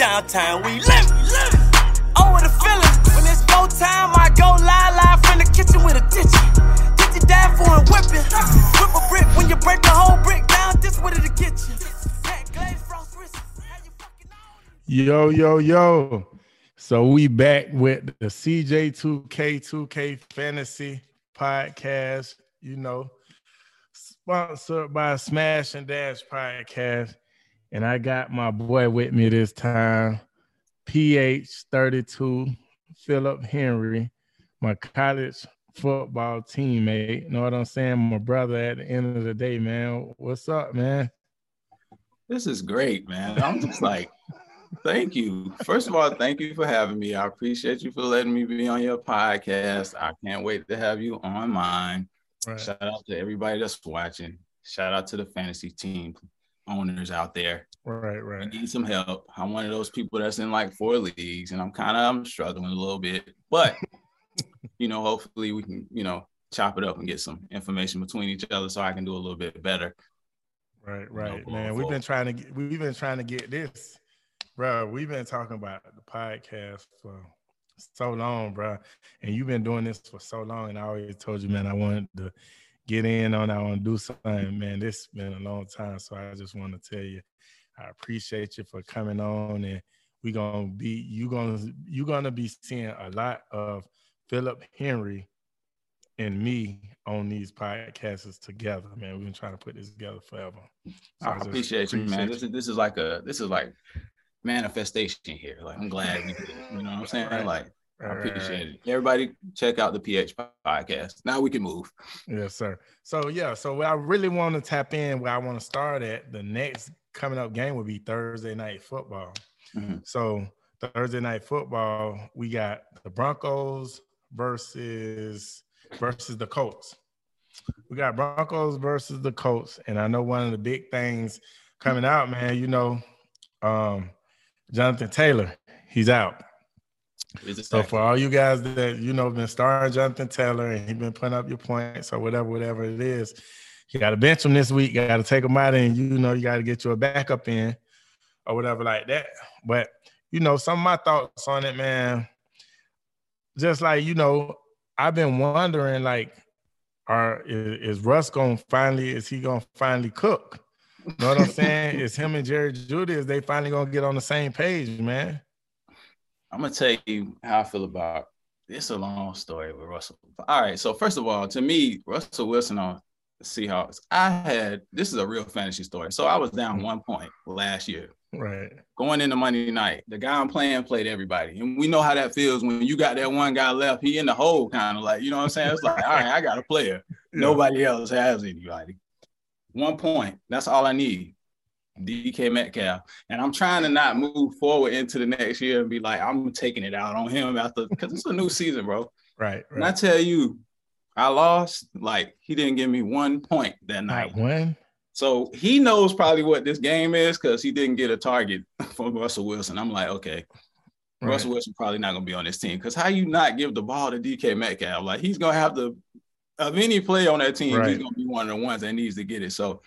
Downtown, 0.00 0.62
we 0.62 0.80
live, 0.80 1.10
live. 1.10 1.54
Over 2.16 2.36
oh, 2.36 2.40
the 2.40 2.48
feeling. 2.60 2.96
When 3.14 3.26
it's 3.30 3.44
time, 3.78 4.12
I 4.16 4.32
go 4.34 4.56
from 5.26 5.38
the 5.38 5.44
kitchen 5.52 5.84
with 5.84 5.96
a 5.96 6.04
ditch. 6.08 6.32
Ditch 6.96 7.22
it 7.22 7.28
down 7.28 7.56
for 7.56 7.64
a 7.64 7.80
whipping. 7.84 8.24
Whip 8.80 8.94
a 8.96 9.08
brick 9.10 9.26
when 9.36 9.48
you 9.50 9.56
break 9.56 9.82
the 9.82 9.90
whole 9.90 10.16
brick 10.24 10.46
down. 10.46 10.80
This 10.80 10.98
with 11.00 11.18
it 11.18 11.22
to 11.22 11.32
get 11.34 11.52
you. 14.86 15.04
Yo, 15.04 15.28
yo, 15.28 15.58
yo. 15.58 16.26
So 16.76 17.06
we 17.06 17.28
back 17.28 17.66
with 17.72 18.06
the 18.18 18.26
CJ2K 18.26 19.28
2K 19.28 20.18
Fantasy 20.32 21.00
Podcast, 21.34 22.36
you 22.60 22.76
know, 22.76 23.10
sponsored 23.92 24.92
by 24.92 25.16
Smash 25.16 25.74
and 25.74 25.86
Dash 25.86 26.22
Podcast. 26.30 27.14
And 27.72 27.84
I 27.84 27.98
got 27.98 28.32
my 28.32 28.50
boy 28.50 28.88
with 28.90 29.12
me 29.12 29.28
this 29.28 29.52
time, 29.52 30.20
PH32, 30.86 32.56
Philip 32.96 33.44
Henry, 33.44 34.10
my 34.60 34.74
college 34.74 35.46
football 35.74 36.42
teammate. 36.42 37.28
Know 37.30 37.42
what 37.42 37.54
I'm 37.54 37.64
saying? 37.64 37.98
My 37.98 38.18
brother 38.18 38.56
at 38.56 38.78
the 38.78 38.84
end 38.84 39.16
of 39.16 39.24
the 39.24 39.34
day, 39.34 39.58
man. 39.58 40.12
What's 40.16 40.48
up, 40.48 40.74
man? 40.74 41.10
This 42.28 42.46
is 42.46 42.62
great, 42.62 43.08
man. 43.08 43.42
I'm 43.42 43.60
just 43.60 43.82
like 43.82 44.10
Thank 44.84 45.16
you. 45.16 45.52
First 45.64 45.88
of 45.88 45.96
all, 45.96 46.10
thank 46.10 46.40
you 46.40 46.54
for 46.54 46.66
having 46.66 46.98
me. 46.98 47.14
I 47.14 47.26
appreciate 47.26 47.82
you 47.82 47.90
for 47.90 48.02
letting 48.02 48.32
me 48.32 48.44
be 48.44 48.68
on 48.68 48.82
your 48.82 48.98
podcast. 48.98 49.94
I 50.00 50.12
can't 50.24 50.44
wait 50.44 50.68
to 50.68 50.76
have 50.76 51.02
you 51.02 51.20
on 51.22 51.50
mine. 51.50 52.08
Right. 52.46 52.58
Shout 52.58 52.80
out 52.80 53.04
to 53.06 53.18
everybody 53.18 53.60
that's 53.60 53.84
watching. 53.84 54.38
Shout 54.62 54.92
out 54.92 55.08
to 55.08 55.16
the 55.16 55.26
fantasy 55.26 55.70
team 55.70 56.14
owners 56.68 57.10
out 57.10 57.34
there. 57.34 57.66
Right, 57.84 58.18
right. 58.18 58.42
I 58.42 58.44
need 58.46 58.68
some 58.68 58.84
help. 58.84 59.26
I'm 59.36 59.52
one 59.52 59.64
of 59.64 59.70
those 59.70 59.90
people 59.90 60.18
that's 60.18 60.38
in 60.38 60.50
like 60.50 60.74
four 60.74 60.98
leagues 60.98 61.52
and 61.52 61.60
I'm 61.60 61.72
kind 61.72 61.96
of 61.96 62.02
I'm 62.02 62.24
struggling 62.24 62.70
a 62.70 62.74
little 62.74 62.98
bit, 62.98 63.34
but 63.50 63.76
you 64.78 64.88
know, 64.88 65.02
hopefully 65.02 65.52
we 65.52 65.62
can, 65.62 65.86
you 65.90 66.04
know, 66.04 66.26
chop 66.52 66.76
it 66.78 66.84
up 66.84 66.98
and 66.98 67.08
get 67.08 67.20
some 67.20 67.40
information 67.50 68.00
between 68.00 68.28
each 68.28 68.44
other 68.50 68.68
so 68.68 68.82
I 68.82 68.92
can 68.92 69.04
do 69.04 69.14
a 69.14 69.16
little 69.16 69.36
bit 69.36 69.62
better. 69.62 69.94
Right, 70.86 71.10
right, 71.10 71.38
you 71.38 71.52
know, 71.52 71.52
man. 71.52 71.74
We've 71.74 71.88
been 71.88 72.02
trying 72.02 72.26
to 72.26 72.32
get, 72.32 72.54
we've 72.54 72.78
been 72.78 72.94
trying 72.94 73.18
to 73.18 73.24
get 73.24 73.50
this 73.50 73.98
bro, 74.60 74.86
we've 74.86 75.08
been 75.08 75.24
talking 75.24 75.56
about 75.56 75.82
the 75.84 76.02
podcast 76.02 76.84
for 77.00 77.18
so 77.94 78.12
long, 78.12 78.52
bro, 78.52 78.76
and 79.22 79.34
you've 79.34 79.46
been 79.46 79.62
doing 79.62 79.84
this 79.84 80.00
for 80.00 80.20
so 80.20 80.42
long. 80.42 80.68
And 80.68 80.78
I 80.78 80.82
always 80.82 81.16
told 81.16 81.40
you, 81.40 81.48
man, 81.48 81.66
I 81.66 81.72
wanted 81.72 82.08
to 82.18 82.30
get 82.86 83.06
in 83.06 83.32
on. 83.32 83.50
I 83.50 83.62
want 83.62 83.82
to 83.82 83.90
do 83.90 83.96
something, 83.96 84.58
man. 84.58 84.78
This 84.78 84.96
has 84.96 85.06
been 85.14 85.32
a 85.32 85.38
long 85.38 85.64
time, 85.64 85.98
so 85.98 86.14
I 86.16 86.34
just 86.34 86.54
want 86.54 86.74
to 86.74 86.90
tell 86.90 87.02
you, 87.02 87.22
I 87.78 87.88
appreciate 87.88 88.58
you 88.58 88.64
for 88.64 88.82
coming 88.82 89.20
on, 89.20 89.64
and 89.64 89.82
we're 90.22 90.34
gonna 90.34 90.68
be 90.68 91.06
you 91.08 91.28
gonna 91.28 91.58
you 91.86 92.04
gonna 92.04 92.30
be 92.30 92.50
seeing 92.62 92.86
a 92.86 93.10
lot 93.10 93.42
of 93.50 93.84
Philip 94.28 94.62
Henry 94.76 95.28
and 96.18 96.38
me 96.38 96.90
on 97.06 97.28
these 97.28 97.50
podcasts 97.50 98.38
together, 98.40 98.88
man. 98.96 99.16
We've 99.16 99.24
been 99.24 99.32
trying 99.32 99.52
to 99.52 99.58
put 99.58 99.74
this 99.74 99.90
together 99.90 100.20
forever. 100.20 100.58
So 100.86 100.92
I, 101.22 101.30
I 101.30 101.36
appreciate, 101.38 101.88
appreciate 101.88 102.04
you, 102.04 102.10
man. 102.10 102.28
This 102.28 102.42
is 102.42 102.50
this 102.50 102.68
is 102.68 102.76
like 102.76 102.98
a 102.98 103.22
this 103.24 103.40
is 103.40 103.48
like 103.48 103.72
manifestation 104.44 105.18
here. 105.24 105.58
Like 105.62 105.78
I'm 105.78 105.88
glad 105.88 106.20
it. 106.28 106.38
You 106.72 106.82
know 106.82 106.90
what 106.90 106.98
I'm 106.98 107.06
saying? 107.06 107.30
Right. 107.30 107.46
Like 107.46 107.66
I 108.02 108.14
appreciate 108.14 108.68
it. 108.68 108.80
Everybody 108.86 109.32
check 109.54 109.78
out 109.78 109.92
the 109.92 110.00
PH 110.00 110.34
podcast. 110.66 111.22
Now 111.24 111.40
we 111.40 111.50
can 111.50 111.62
move. 111.62 111.92
Yes, 112.26 112.54
sir. 112.54 112.78
So 113.02 113.28
yeah, 113.28 113.54
so 113.54 113.74
what 113.74 113.86
I 113.86 113.92
really 113.92 114.28
want 114.28 114.54
to 114.54 114.60
tap 114.60 114.94
in 114.94 115.20
where 115.20 115.32
I 115.32 115.38
want 115.38 115.58
to 115.58 115.64
start 115.64 116.02
at 116.02 116.32
the 116.32 116.42
next 116.42 116.90
coming 117.12 117.38
up 117.38 117.52
game 117.52 117.74
will 117.74 117.84
be 117.84 117.98
Thursday 117.98 118.54
night 118.54 118.82
football. 118.82 119.34
Mm-hmm. 119.76 119.98
So 120.04 120.46
Thursday 120.80 121.20
night 121.20 121.44
football, 121.44 122.18
we 122.34 122.48
got 122.48 122.82
the 123.04 123.10
Broncos 123.10 124.00
versus 124.32 125.62
versus 125.98 126.36
the 126.36 126.46
Colts. 126.46 126.96
We 127.90 127.96
got 127.96 128.16
Broncos 128.16 128.76
versus 128.76 129.20
the 129.20 129.32
Colts, 129.32 129.78
and 129.86 129.98
I 129.98 130.06
know 130.06 130.22
one 130.22 130.42
of 130.42 130.52
the 130.52 130.58
big 130.58 130.90
things 130.90 131.40
coming 131.80 132.04
out, 132.04 132.30
man. 132.30 132.56
You 132.56 132.68
know, 132.68 133.02
um, 133.62 134.10
Jonathan 134.72 135.10
Taylor, 135.10 135.52
he's 135.88 136.08
out. 136.08 136.42
So 137.62 137.82
for 137.82 138.00
all 138.00 138.18
you 138.18 138.28
guys 138.28 138.62
that 138.62 138.98
you 138.98 139.12
know 139.12 139.30
been 139.30 139.46
starring 139.46 139.92
Jonathan 139.92 140.28
Taylor 140.28 140.72
and 140.72 140.86
he 140.88 140.94
been 140.94 141.12
putting 141.12 141.34
up 141.34 141.48
your 141.48 141.58
points 141.58 142.12
or 142.12 142.18
whatever, 142.18 142.48
whatever 142.48 142.84
it 142.84 143.00
is, 143.00 143.34
you 143.90 144.00
got 144.00 144.10
to 144.10 144.16
bench 144.16 144.44
him 144.44 144.54
this 144.54 144.70
week. 144.72 144.92
You 144.92 145.06
got 145.06 145.18
to 145.18 145.22
take 145.22 145.44
him 145.44 145.56
out 145.56 145.74
and 145.74 145.96
you 145.96 146.04
know 146.18 146.32
you 146.32 146.42
got 146.42 146.56
to 146.56 146.62
get 146.62 146.84
your 146.84 146.96
backup 146.96 147.48
in 147.48 147.76
or 148.46 148.54
whatever 148.54 148.84
like 148.84 149.06
that. 149.08 149.26
But 149.64 149.88
you 150.30 150.40
know, 150.40 150.56
some 150.56 150.78
of 150.78 150.84
my 150.84 150.96
thoughts 150.96 151.46
on 151.48 151.64
it, 151.64 151.76
man. 151.76 152.28
Just 153.58 153.80
like 153.80 154.04
you 154.04 154.14
know, 154.14 154.56
I've 154.96 155.14
been 155.14 155.38
wondering, 155.38 156.02
like, 156.02 156.34
are 157.06 157.42
is, 157.46 157.98
is 157.98 158.04
Russ 158.04 158.30
gonna 158.30 158.56
finally? 158.68 159.10
Is 159.10 159.28
he 159.28 159.40
gonna 159.40 159.62
finally 159.74 160.10
cook? 160.10 160.60
You 161.06 161.14
know 161.18 161.28
what 161.28 161.40
I'm 161.40 161.46
saying? 161.48 162.00
is 162.00 162.16
him 162.16 162.34
and 162.34 162.46
Jerry 162.46 162.72
Jeudy? 162.72 163.10
Is 163.10 163.26
they 163.26 163.40
finally 163.40 163.70
gonna 163.70 163.90
get 163.90 164.04
on 164.04 164.14
the 164.14 164.20
same 164.20 164.52
page, 164.52 165.00
man? 165.00 165.40
I'm 166.52 166.60
gonna 166.60 166.74
tell 166.74 166.96
you 167.06 167.36
how 167.42 167.60
I 167.60 167.64
feel 167.64 167.84
about 167.84 168.26
it's 168.68 168.90
a 168.90 168.96
long 168.96 169.34
story 169.34 169.72
with 169.72 169.86
Russell. 169.86 170.18
All 170.46 170.62
right, 170.62 170.78
so 170.78 170.94
first 170.94 171.18
of 171.18 171.26
all, 171.26 171.48
to 171.48 171.60
me, 171.60 172.02
Russell 172.06 172.48
Wilson 172.48 172.78
on 172.78 173.00
the 173.38 173.44
Seahawks, 173.44 174.00
I 174.10 174.30
had 174.30 174.82
this 174.92 175.08
is 175.08 175.18
a 175.18 175.26
real 175.26 175.44
fantasy 175.44 175.84
story. 175.84 176.12
So 176.12 176.26
I 176.26 176.36
was 176.36 176.50
down 176.50 176.76
mm-hmm. 176.76 176.86
one 176.86 177.00
point 177.00 177.30
last 177.46 177.88
year. 177.88 178.10
Right. 178.32 178.72
Going 178.96 179.20
into 179.20 179.34
Monday 179.34 179.70
night, 179.72 180.04
the 180.06 180.18
guy 180.18 180.40
I'm 180.40 180.48
playing 180.48 180.84
played 180.84 181.06
everybody. 181.08 181.58
And 181.58 181.76
we 181.76 181.88
know 181.88 182.00
how 182.00 182.14
that 182.14 182.32
feels 182.32 182.62
when 182.62 182.82
you 182.82 182.96
got 182.96 183.16
that 183.16 183.30
one 183.30 183.54
guy 183.54 183.72
left, 183.72 184.04
he 184.04 184.18
in 184.18 184.26
the 184.26 184.34
hole, 184.34 184.68
kind 184.68 184.96
of 184.96 185.02
like, 185.02 185.22
you 185.22 185.30
know 185.30 185.38
what 185.38 185.44
I'm 185.44 185.48
saying? 185.48 185.72
It's 185.72 185.82
like, 185.82 186.04
all 186.04 186.14
right, 186.14 186.26
I 186.26 186.40
got 186.40 186.58
a 186.58 186.62
player. 186.62 187.02
Yeah. 187.32 187.42
Nobody 187.42 187.84
else 187.84 188.10
has 188.10 188.42
anybody. 188.42 188.96
One 189.70 189.96
point. 189.96 190.40
That's 190.48 190.66
all 190.66 190.84
I 190.84 190.90
need. 190.90 191.36
DK 191.98 192.52
Metcalf. 192.52 193.02
And 193.28 193.40
I'm 193.40 193.52
trying 193.52 193.82
to 193.82 193.88
not 193.88 194.16
move 194.16 194.54
forward 194.56 194.92
into 194.92 195.18
the 195.18 195.26
next 195.26 195.60
year 195.60 195.80
and 195.80 195.90
be 195.90 196.00
like, 196.00 196.20
I'm 196.20 196.52
taking 196.52 196.84
it 196.84 196.94
out 196.94 197.16
on 197.16 197.28
him 197.28 197.56
after 197.56 197.86
because 197.86 198.12
it's 198.12 198.26
a 198.26 198.32
new 198.32 198.48
season, 198.48 198.84
bro. 198.86 199.10
Right, 199.38 199.54
right. 199.54 199.64
And 199.70 199.84
I 199.84 199.92
tell 199.92 200.18
you, 200.18 200.58
I 201.16 201.28
lost. 201.28 201.88
Like 201.94 202.36
he 202.40 202.54
didn't 202.54 202.76
give 202.76 202.90
me 202.90 203.02
one 203.02 203.40
point 203.40 203.74
that 203.86 204.04
night. 204.04 204.34
When? 204.34 204.76
So 205.12 205.50
he 205.52 205.78
knows 205.78 206.14
probably 206.14 206.42
what 206.42 206.64
this 206.64 206.78
game 206.78 207.14
is 207.14 207.36
because 207.36 207.62
he 207.62 207.72
didn't 207.72 207.96
get 207.96 208.10
a 208.10 208.16
target 208.16 208.62
from 208.94 209.16
Russell 209.16 209.46
Wilson. 209.46 209.78
I'm 209.78 209.90
like, 209.90 210.08
okay, 210.08 210.44
right. 211.20 211.28
Russell 211.28 211.50
Wilson 211.50 211.74
probably 211.76 211.98
not 211.98 212.12
gonna 212.12 212.24
be 212.24 212.34
on 212.34 212.44
this 212.44 212.58
team 212.58 212.78
because 212.78 212.94
how 212.94 213.08
you 213.08 213.26
not 213.26 213.58
give 213.58 213.74
the 213.74 213.82
ball 213.82 214.10
to 214.10 214.18
DK 214.18 214.56
Metcalf? 214.56 215.02
Like 215.02 215.20
he's 215.20 215.38
gonna 215.38 215.58
have 215.58 215.74
to 215.76 215.96
of 216.58 216.76
any 216.76 217.00
play 217.00 217.26
on 217.26 217.38
that 217.40 217.56
team, 217.56 217.76
right. 217.76 217.88
he's 217.88 217.98
gonna 217.98 218.10
be 218.10 218.26
one 218.26 218.48
of 218.48 218.56
the 218.56 218.64
ones 218.64 218.82
that 218.82 218.92
needs 218.92 219.16
to 219.16 219.24
get 219.24 219.42
it. 219.42 219.52
So 219.52 219.82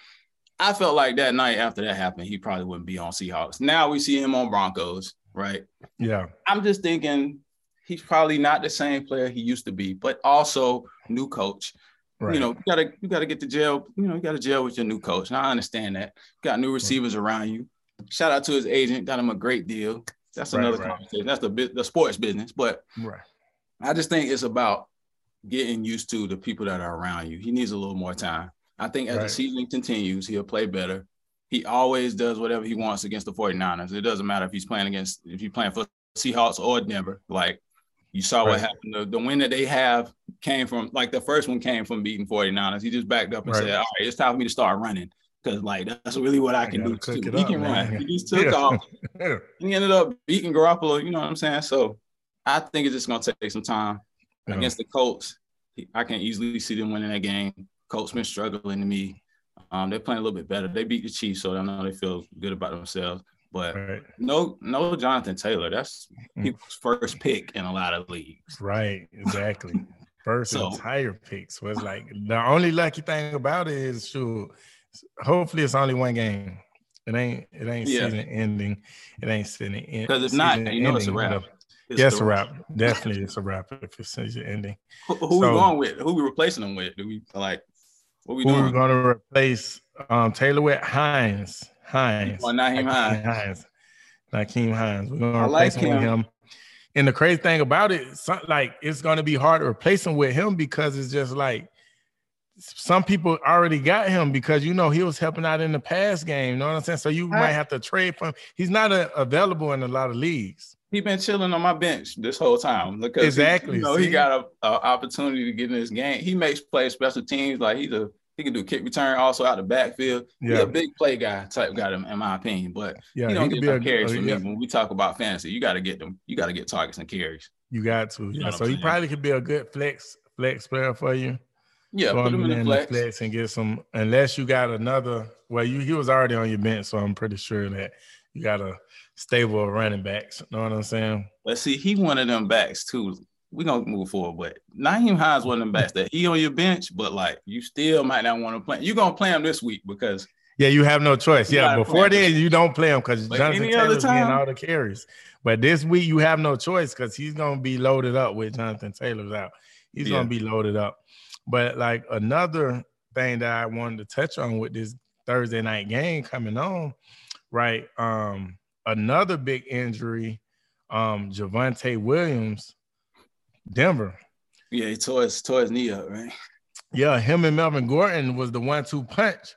I 0.60 0.74
felt 0.74 0.96
like 0.96 1.18
that 1.18 1.36
night 1.36 1.58
after 1.58 1.84
that 1.84 1.96
happened, 1.96 2.28
he 2.28 2.38
probably 2.38 2.66
wouldn't 2.66 2.86
be 2.86 2.98
on 2.98 3.12
Seahawks. 3.12 3.60
Now 3.60 3.90
we 3.90 4.00
see 4.00 4.22
him 4.22 4.36
on 4.36 4.50
Broncos, 4.50 5.14
right? 5.34 5.64
Yeah. 5.98 6.28
I'm 6.48 6.64
just 6.64 6.82
thinking 6.82 7.40
he's 7.86 8.02
probably 8.02 8.38
not 8.38 8.62
the 8.62 8.70
same 8.70 9.06
player 9.06 9.30
he 9.30 9.42
used 9.42 9.66
to 9.66 9.72
be, 9.72 9.94
but 9.94 10.20
also 10.24 10.86
new 11.10 11.28
coach. 11.28 11.74
Right. 12.20 12.36
You 12.36 12.40
know, 12.40 12.50
you 12.50 12.64
gotta 12.66 12.94
you 13.02 13.10
gotta 13.10 13.26
get 13.26 13.40
to 13.42 13.48
jail. 13.48 13.88
You 13.98 14.08
know, 14.08 14.16
you 14.16 14.22
gotta 14.22 14.40
jail 14.40 14.64
with 14.64 14.78
your 14.78 14.86
new 14.86 15.00
coach. 15.00 15.32
Now 15.32 15.42
I 15.42 15.52
understand 15.52 15.96
that. 15.96 16.14
got 16.42 16.60
new 16.60 16.74
receivers 16.74 17.18
right. 17.18 17.24
around 17.24 17.50
you. 17.50 17.68
Shout 18.10 18.32
out 18.32 18.44
to 18.46 18.54
his 18.54 18.66
agent, 18.66 19.06
got 19.06 19.20
him 19.20 19.30
a 19.30 19.36
great 19.36 19.68
deal. 19.68 20.06
That's 20.36 20.54
another 20.54 20.78
right, 20.78 20.90
conversation. 20.90 21.26
That's 21.26 21.40
the 21.40 21.72
the 21.74 21.84
sports 21.84 22.18
business. 22.18 22.52
But 22.52 22.84
right. 22.98 23.22
I 23.82 23.94
just 23.94 24.10
think 24.10 24.32
it's 24.32 24.44
about 24.44 24.88
getting 25.48 25.84
used 25.84 26.10
to 26.12 26.28
the 26.28 26.38
people 26.38 26.66
that 26.68 26.80
are 26.80 26.96
around 26.96 27.28
you. 27.28 27.38
He 27.38 27.52
needs 27.52 27.72
a 27.72 27.78
little 27.78 27.96
more 27.96 28.14
time. 28.14 28.52
I 28.80 28.88
think 28.88 29.10
as 29.10 29.18
right. 29.18 29.24
the 29.24 29.30
season 29.30 29.66
continues, 29.68 30.28
he'll 30.28 30.44
play 30.44 30.66
better. 30.66 31.06
He 31.50 31.66
always 31.66 32.16
does 32.16 32.40
whatever 32.40 32.66
he 32.66 32.74
wants 32.74 33.04
against 33.04 33.26
the 33.26 33.34
49ers. 33.34 33.94
It 33.94 34.02
doesn't 34.02 34.26
matter 34.26 34.46
if 34.46 34.52
he's 34.52 34.66
playing 34.66 34.88
against 34.88 35.22
if 35.26 35.40
he's 35.40 35.52
playing 35.52 35.72
for 35.72 35.86
Seahawks 36.18 36.60
or 36.60 36.82
Denver. 36.82 37.22
Like 37.30 37.62
you 38.12 38.22
saw 38.22 38.44
right. 38.44 38.50
what 38.52 38.60
happened. 38.60 38.94
The, 38.94 39.06
the, 39.06 39.20
win 39.20 39.40
that 39.40 39.50
they 39.50 39.66
have 39.66 40.14
came 40.42 40.68
from 40.68 40.90
like 40.94 41.12
the 41.12 41.22
first 41.22 41.48
one 41.48 41.60
came 41.60 41.86
from 41.86 42.04
beating 42.04 42.28
49ers. 42.28 42.82
He 42.82 42.90
just 42.90 43.08
backed 43.08 43.34
up 43.34 43.46
and 43.46 43.54
right. 43.54 43.64
said, 43.64 43.72
All 43.72 43.78
right, 43.80 44.08
it's 44.08 44.16
time 44.16 44.34
for 44.34 44.38
me 44.38 44.46
to 44.46 44.52
start 44.52 44.80
running. 44.80 45.10
because 45.44 45.62
like 45.62 45.88
that's 45.88 46.18
really 46.18 46.40
what 46.40 46.56
I 46.56 46.68
can 46.68 46.84
do 46.84 46.98
too. 46.98 47.20
He 47.22 47.30
up, 47.30 47.48
can 47.48 47.62
man. 47.62 47.94
run. 47.94 48.02
He 48.02 48.18
just 48.18 48.28
took 48.34 48.46
yeah. 48.46 48.54
off. 48.54 48.86
he 49.60 49.74
ended 49.74 49.92
up 49.92 50.14
beating 50.26 50.54
Garoppolo. 50.54 51.04
You 51.04 51.12
know 51.12 51.20
what 51.20 51.28
I'm 51.28 51.36
saying? 51.36 51.64
So 51.64 52.00
I 52.46 52.60
think 52.60 52.86
it's 52.88 52.96
just 52.96 53.08
gonna 53.08 53.22
take 53.22 53.52
some 53.52 53.64
time 53.64 54.00
yeah. 54.48 54.56
against 54.56 54.78
the 54.78 54.86
Colts. 54.86 55.38
I 55.94 56.04
can 56.04 56.22
easily 56.22 56.60
see 56.60 56.80
them 56.80 56.92
winning 56.92 57.10
that 57.10 57.20
game. 57.20 57.68
Colts 57.94 58.12
been 58.12 58.24
struggling 58.24 58.80
to 58.80 58.86
me. 58.88 59.22
Um, 59.72 59.92
they're 59.92 60.00
playing 60.00 60.18
a 60.18 60.22
little 60.22 60.36
bit 60.36 60.48
better. 60.48 60.68
They 60.68 60.84
beat 60.84 61.04
the 61.04 61.10
Chiefs, 61.10 61.44
so 61.44 61.56
I 61.56 61.62
know 61.62 61.84
they 61.84 61.92
feel 61.92 62.26
good 62.40 62.52
about 62.52 62.72
themselves. 62.72 63.24
But 63.52 63.76
right. 63.76 64.02
no, 64.18 64.58
no 64.62 64.96
Jonathan 64.96 65.36
Taylor. 65.36 65.70
That's 65.70 66.08
mm. 66.36 66.42
people's 66.42 66.80
first 66.82 67.20
pick 67.20 67.52
in 67.52 67.66
a 67.66 67.72
lot 67.72 67.94
of 67.94 68.10
leagues. 68.10 68.60
Right, 68.60 69.08
exactly. 69.14 69.74
First 70.24 70.52
so, 70.52 70.72
entire 70.72 71.12
picks 71.12 71.62
was 71.62 71.82
like 71.82 72.08
the 72.28 72.42
only 72.48 72.72
lucky 72.72 73.02
thing 73.02 73.36
about 73.36 73.68
it 73.68 73.74
is 73.74 74.08
sure. 74.08 74.48
Hopefully, 75.20 75.64
it's 75.64 75.76
only 75.76 75.94
one 75.94 76.14
game. 76.14 76.58
It 77.06 77.14
ain't. 77.14 77.46
It 77.52 77.68
ain't 77.68 77.90
yeah. 77.90 78.06
season 78.06 78.20
ending. 78.22 78.82
It 79.22 79.28
ain't 79.28 79.48
season 79.48 79.76
ending. 79.76 80.02
Because 80.04 80.24
if 80.24 80.34
not, 80.34 80.74
you 80.74 80.82
know 80.82 80.96
it's 80.96 81.08
a 81.08 81.12
wrap. 81.12 81.44
It's 81.90 82.00
yes, 82.00 82.20
a 82.22 82.24
wrap. 82.24 82.56
Definitely, 82.76 83.24
it's 83.24 83.38
a 83.38 83.42
wrap 83.42 83.68
if 83.82 84.00
it's 84.00 84.14
season 84.14 84.44
ending. 84.44 84.78
Who, 85.08 85.16
who 85.16 85.42
so, 85.42 85.52
we 85.52 85.60
going 85.60 85.78
with? 85.78 85.98
Who 86.00 86.14
we 86.14 86.22
replacing 86.22 86.62
them 86.62 86.76
with? 86.76 86.96
Do 86.96 87.08
we 87.08 87.22
like? 87.34 87.62
What 88.26 88.36
we 88.36 88.44
who 88.44 88.50
doing? 88.50 88.64
We're 88.64 88.72
going 88.72 88.90
to 88.90 89.08
replace 89.10 89.82
um, 90.10 90.32
Taylor 90.32 90.62
with 90.62 90.82
Hines. 90.82 91.64
Hines. 91.86 92.42
Oh, 92.44 92.48
Nyheim 92.48 92.90
Hines. 92.90 93.26
Hines. 93.26 93.66
Nyheim 94.34 94.74
Hines. 94.74 95.12
We're 95.12 95.20
going 95.20 95.34
to 95.34 95.40
replace 95.44 95.76
like 95.76 95.86
him. 95.86 96.02
him. 96.02 96.26
And 96.96 97.08
the 97.08 97.14
crazy 97.14 97.42
thing 97.42 97.62
about 97.62 97.92
it, 97.92 98.08
like 98.48 98.76
it's 98.82 99.02
going 99.02 99.18
to 99.18 99.24
be 99.24 99.36
hard 99.36 99.62
to 99.62 99.68
replace 99.68 100.06
him 100.06 100.16
with 100.16 100.34
him 100.34 100.56
because 100.56 100.98
it's 100.98 101.12
just 101.12 101.34
like 101.34 101.68
some 102.60 103.04
people 103.04 103.38
already 103.46 103.80
got 103.80 104.10
him 104.10 104.32
because 104.32 104.64
you 104.64 104.74
know 104.74 104.92
he 104.92 105.02
was 105.04 105.18
helping 105.18 105.46
out 105.46 105.60
in 105.60 105.72
the 105.72 105.80
past 105.80 106.26
game. 106.26 106.54
You 106.54 106.60
know 106.60 106.68
what 106.68 106.76
I'm 106.76 106.84
saying? 106.84 107.00
So 107.00 107.10
you 107.10 107.26
I, 107.34 107.40
might 107.40 107.52
have 107.52 107.68
to 107.70 107.80
trade 107.80 108.16
for 108.16 108.28
him. 108.28 108.34
He's 108.56 108.70
not 108.70 108.92
a, 108.92 109.14
available 109.16 109.74
in 109.74 109.82
a 109.82 109.88
lot 109.88 110.12
of 110.12 110.16
leagues. 110.16 110.78
He 110.94 111.02
been 111.02 111.18
chilling 111.18 111.52
on 111.52 111.62
my 111.62 111.74
bench 111.74 112.16
this 112.18 112.38
whole 112.38 112.60
time 112.60 113.00
because 113.00 113.24
exactly. 113.24 113.72
He, 113.72 113.78
you 113.78 113.82
know, 113.82 113.96
he 113.96 114.12
got 114.12 114.48
a, 114.62 114.68
a, 114.68 114.72
opportunity 114.84 115.44
to 115.46 115.52
get 115.52 115.72
in 115.72 115.76
this 115.76 115.90
game. 115.90 116.22
He 116.22 116.36
makes 116.36 116.60
play 116.60 116.88
special 116.90 117.26
teams 117.26 117.60
like 117.60 117.78
he's 117.78 117.92
a 117.92 118.12
he 118.38 118.44
can 118.44 118.54
do 118.54 118.64
kick 118.64 118.84
return 118.84 119.18
also 119.18 119.44
out 119.44 119.58
the 119.58 119.64
backfield. 119.64 120.26
Yeah. 120.40 120.52
He's 120.52 120.60
a 120.60 120.68
big 120.68 120.96
play 120.96 121.18
guy 121.18 121.46
type 121.46 121.74
guy 121.74 121.96
in 121.96 122.20
my 122.20 122.36
opinion. 122.36 122.74
But 122.74 122.98
yeah, 123.16 123.30
he 123.30 123.34
don't 123.34 123.50
he 123.50 123.60
get 123.60 123.66
no 123.66 123.80
carries 123.80 124.12
uh, 124.12 124.16
from 124.18 124.30
yeah. 124.30 124.38
me. 124.38 124.44
When 124.44 124.60
we 124.60 124.68
talk 124.68 124.92
about 124.92 125.18
fantasy, 125.18 125.50
you 125.50 125.60
got 125.60 125.74
to 125.74 125.82
get 125.82 125.98
them. 125.98 126.20
You 126.28 126.38
got 126.38 126.46
to 126.46 126.54
get 126.54 126.68
targets 126.68 127.00
and 127.00 127.08
carries. 127.08 127.50
You 127.72 127.84
got 127.84 128.12
to. 128.12 128.30
Yeah. 128.32 128.52
so 128.52 128.66
he 128.66 128.78
probably 128.78 129.08
could 129.08 129.24
be 129.24 129.32
a 129.32 129.42
good 129.42 129.74
flex 129.74 130.16
flex 130.36 130.68
player 130.68 130.94
for 130.94 131.16
you. 131.16 131.40
Yeah, 131.92 132.14
put 132.14 132.34
him 132.34 132.46
in, 132.46 132.52
in 132.52 132.60
the 132.60 132.66
flex. 132.66 132.92
flex. 132.92 133.22
and 133.22 133.32
get 133.32 133.50
some. 133.50 133.84
Unless 133.96 134.38
you 134.38 134.46
got 134.46 134.70
another. 134.70 135.26
Well, 135.50 135.64
you 135.64 135.80
he 135.80 135.94
was 135.94 136.08
already 136.08 136.36
on 136.36 136.50
your 136.50 136.60
bench, 136.60 136.86
so 136.86 137.00
I'm 137.00 137.16
pretty 137.16 137.38
sure 137.38 137.68
that 137.70 137.94
you 138.34 138.44
got 138.44 138.62
a 138.62 138.78
stable 139.16 139.70
running 139.70 140.04
backs. 140.04 140.42
You 140.42 140.58
know 140.58 140.64
what 140.64 140.74
I'm 140.74 140.84
saying? 140.84 141.28
Let's 141.46 141.62
see. 141.62 141.78
He 141.78 141.96
one 141.96 142.18
of 142.18 142.28
them 142.28 142.48
backs 142.48 142.86
too 142.86 143.16
we're 143.54 143.66
gonna 143.66 143.86
move 143.86 144.10
forward. 144.10 144.38
But 144.38 144.58
Nyheim 144.78 145.18
Hines 145.18 145.46
one 145.46 145.56
of 145.56 145.60
them 145.60 145.72
backs 145.72 145.92
that 145.94 146.10
he 146.12 146.26
on 146.26 146.40
your 146.40 146.52
bench, 146.52 146.96
but 146.96 147.14
like 147.14 147.40
you 147.46 147.62
still 147.62 148.04
might 148.04 148.24
not 148.24 148.40
want 148.40 148.56
to 148.56 148.60
play. 148.60 148.82
You're 148.82 148.96
gonna 148.96 149.14
play 149.14 149.30
him 149.30 149.44
this 149.44 149.62
week 149.62 149.82
because 149.86 150.28
yeah, 150.58 150.70
you 150.70 150.84
have 150.84 151.02
no 151.02 151.16
choice. 151.16 151.52
Yeah, 151.52 151.76
before 151.76 152.10
then 152.10 152.34
you 152.34 152.50
don't 152.50 152.76
play 152.76 152.90
him 152.90 153.00
because 153.00 153.28
Jonathan 153.28 153.70
Taylor's 153.70 154.04
getting 154.04 154.24
all 154.24 154.46
the 154.46 154.54
carries. 154.54 155.06
But 155.44 155.62
this 155.62 155.84
week 155.84 156.06
you 156.06 156.18
have 156.20 156.40
no 156.40 156.56
choice 156.56 156.94
because 156.94 157.16
he's 157.16 157.34
gonna 157.34 157.62
be 157.62 157.78
loaded 157.78 158.16
up 158.16 158.36
with 158.36 158.56
Jonathan 158.56 158.92
Taylor's 158.92 159.32
out. 159.32 159.52
He's 159.94 160.10
yeah. 160.10 160.18
gonna 160.18 160.30
be 160.30 160.40
loaded 160.40 160.76
up. 160.76 160.98
But 161.48 161.78
like 161.78 162.06
another 162.12 162.84
thing 163.14 163.40
that 163.40 163.52
I 163.52 163.66
wanted 163.68 163.98
to 164.00 164.06
touch 164.06 164.38
on 164.38 164.58
with 164.58 164.74
this 164.74 164.96
Thursday 165.26 165.62
night 165.62 165.90
game 165.90 166.24
coming 166.24 166.58
on, 166.58 166.94
right? 167.52 167.88
Um, 167.98 168.58
another 168.86 169.38
big 169.38 169.64
injury, 169.70 170.42
um, 170.90 171.32
Javonte 171.32 171.98
Williams 171.98 172.76
Denver. 173.72 174.18
Yeah, 174.72 174.88
he 174.88 174.98
tore 174.98 175.24
his, 175.24 175.42
tore 175.42 175.62
his 175.62 175.72
knee 175.72 175.92
up, 175.92 176.10
right? 176.10 176.32
Yeah, 176.92 177.20
him 177.20 177.46
and 177.46 177.56
Melvin 177.56 177.88
Gordon 177.88 178.36
was 178.36 178.52
the 178.52 178.60
one 178.60 178.86
two 178.86 179.04
punch. 179.04 179.56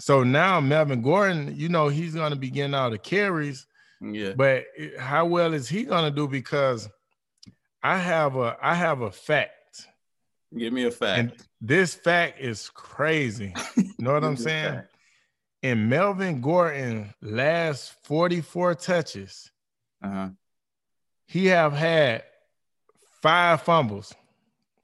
So 0.00 0.22
now 0.22 0.60
Melvin 0.60 1.02
Gordon, 1.02 1.54
you 1.56 1.68
know, 1.68 1.88
he's 1.88 2.14
going 2.14 2.30
to 2.30 2.38
be 2.38 2.50
getting 2.50 2.74
all 2.74 2.90
the 2.90 2.98
carries. 2.98 3.66
Yeah. 4.00 4.32
But 4.36 4.64
how 4.98 5.24
well 5.26 5.54
is 5.54 5.68
he 5.68 5.84
going 5.84 6.04
to 6.04 6.14
do? 6.14 6.28
Because 6.28 6.88
I 7.82 7.98
have 7.98 8.36
a 8.36 8.56
I 8.60 8.74
have 8.74 9.00
a 9.00 9.10
fact. 9.10 9.86
Give 10.56 10.72
me 10.72 10.84
a 10.84 10.90
fact. 10.90 11.18
And 11.18 11.32
this 11.60 11.94
fact 11.94 12.40
is 12.40 12.68
crazy. 12.70 13.54
You 13.76 13.92
know 13.98 14.12
what 14.12 14.24
I'm 14.24 14.36
saying? 14.36 14.82
In 15.66 15.88
Melvin 15.88 16.40
Gordon 16.40 17.12
last 17.20 17.96
44 18.04 18.76
touches, 18.76 19.50
uh-huh. 20.00 20.28
he 21.26 21.46
have 21.46 21.72
had 21.72 22.22
five 23.20 23.62
fumbles. 23.62 24.14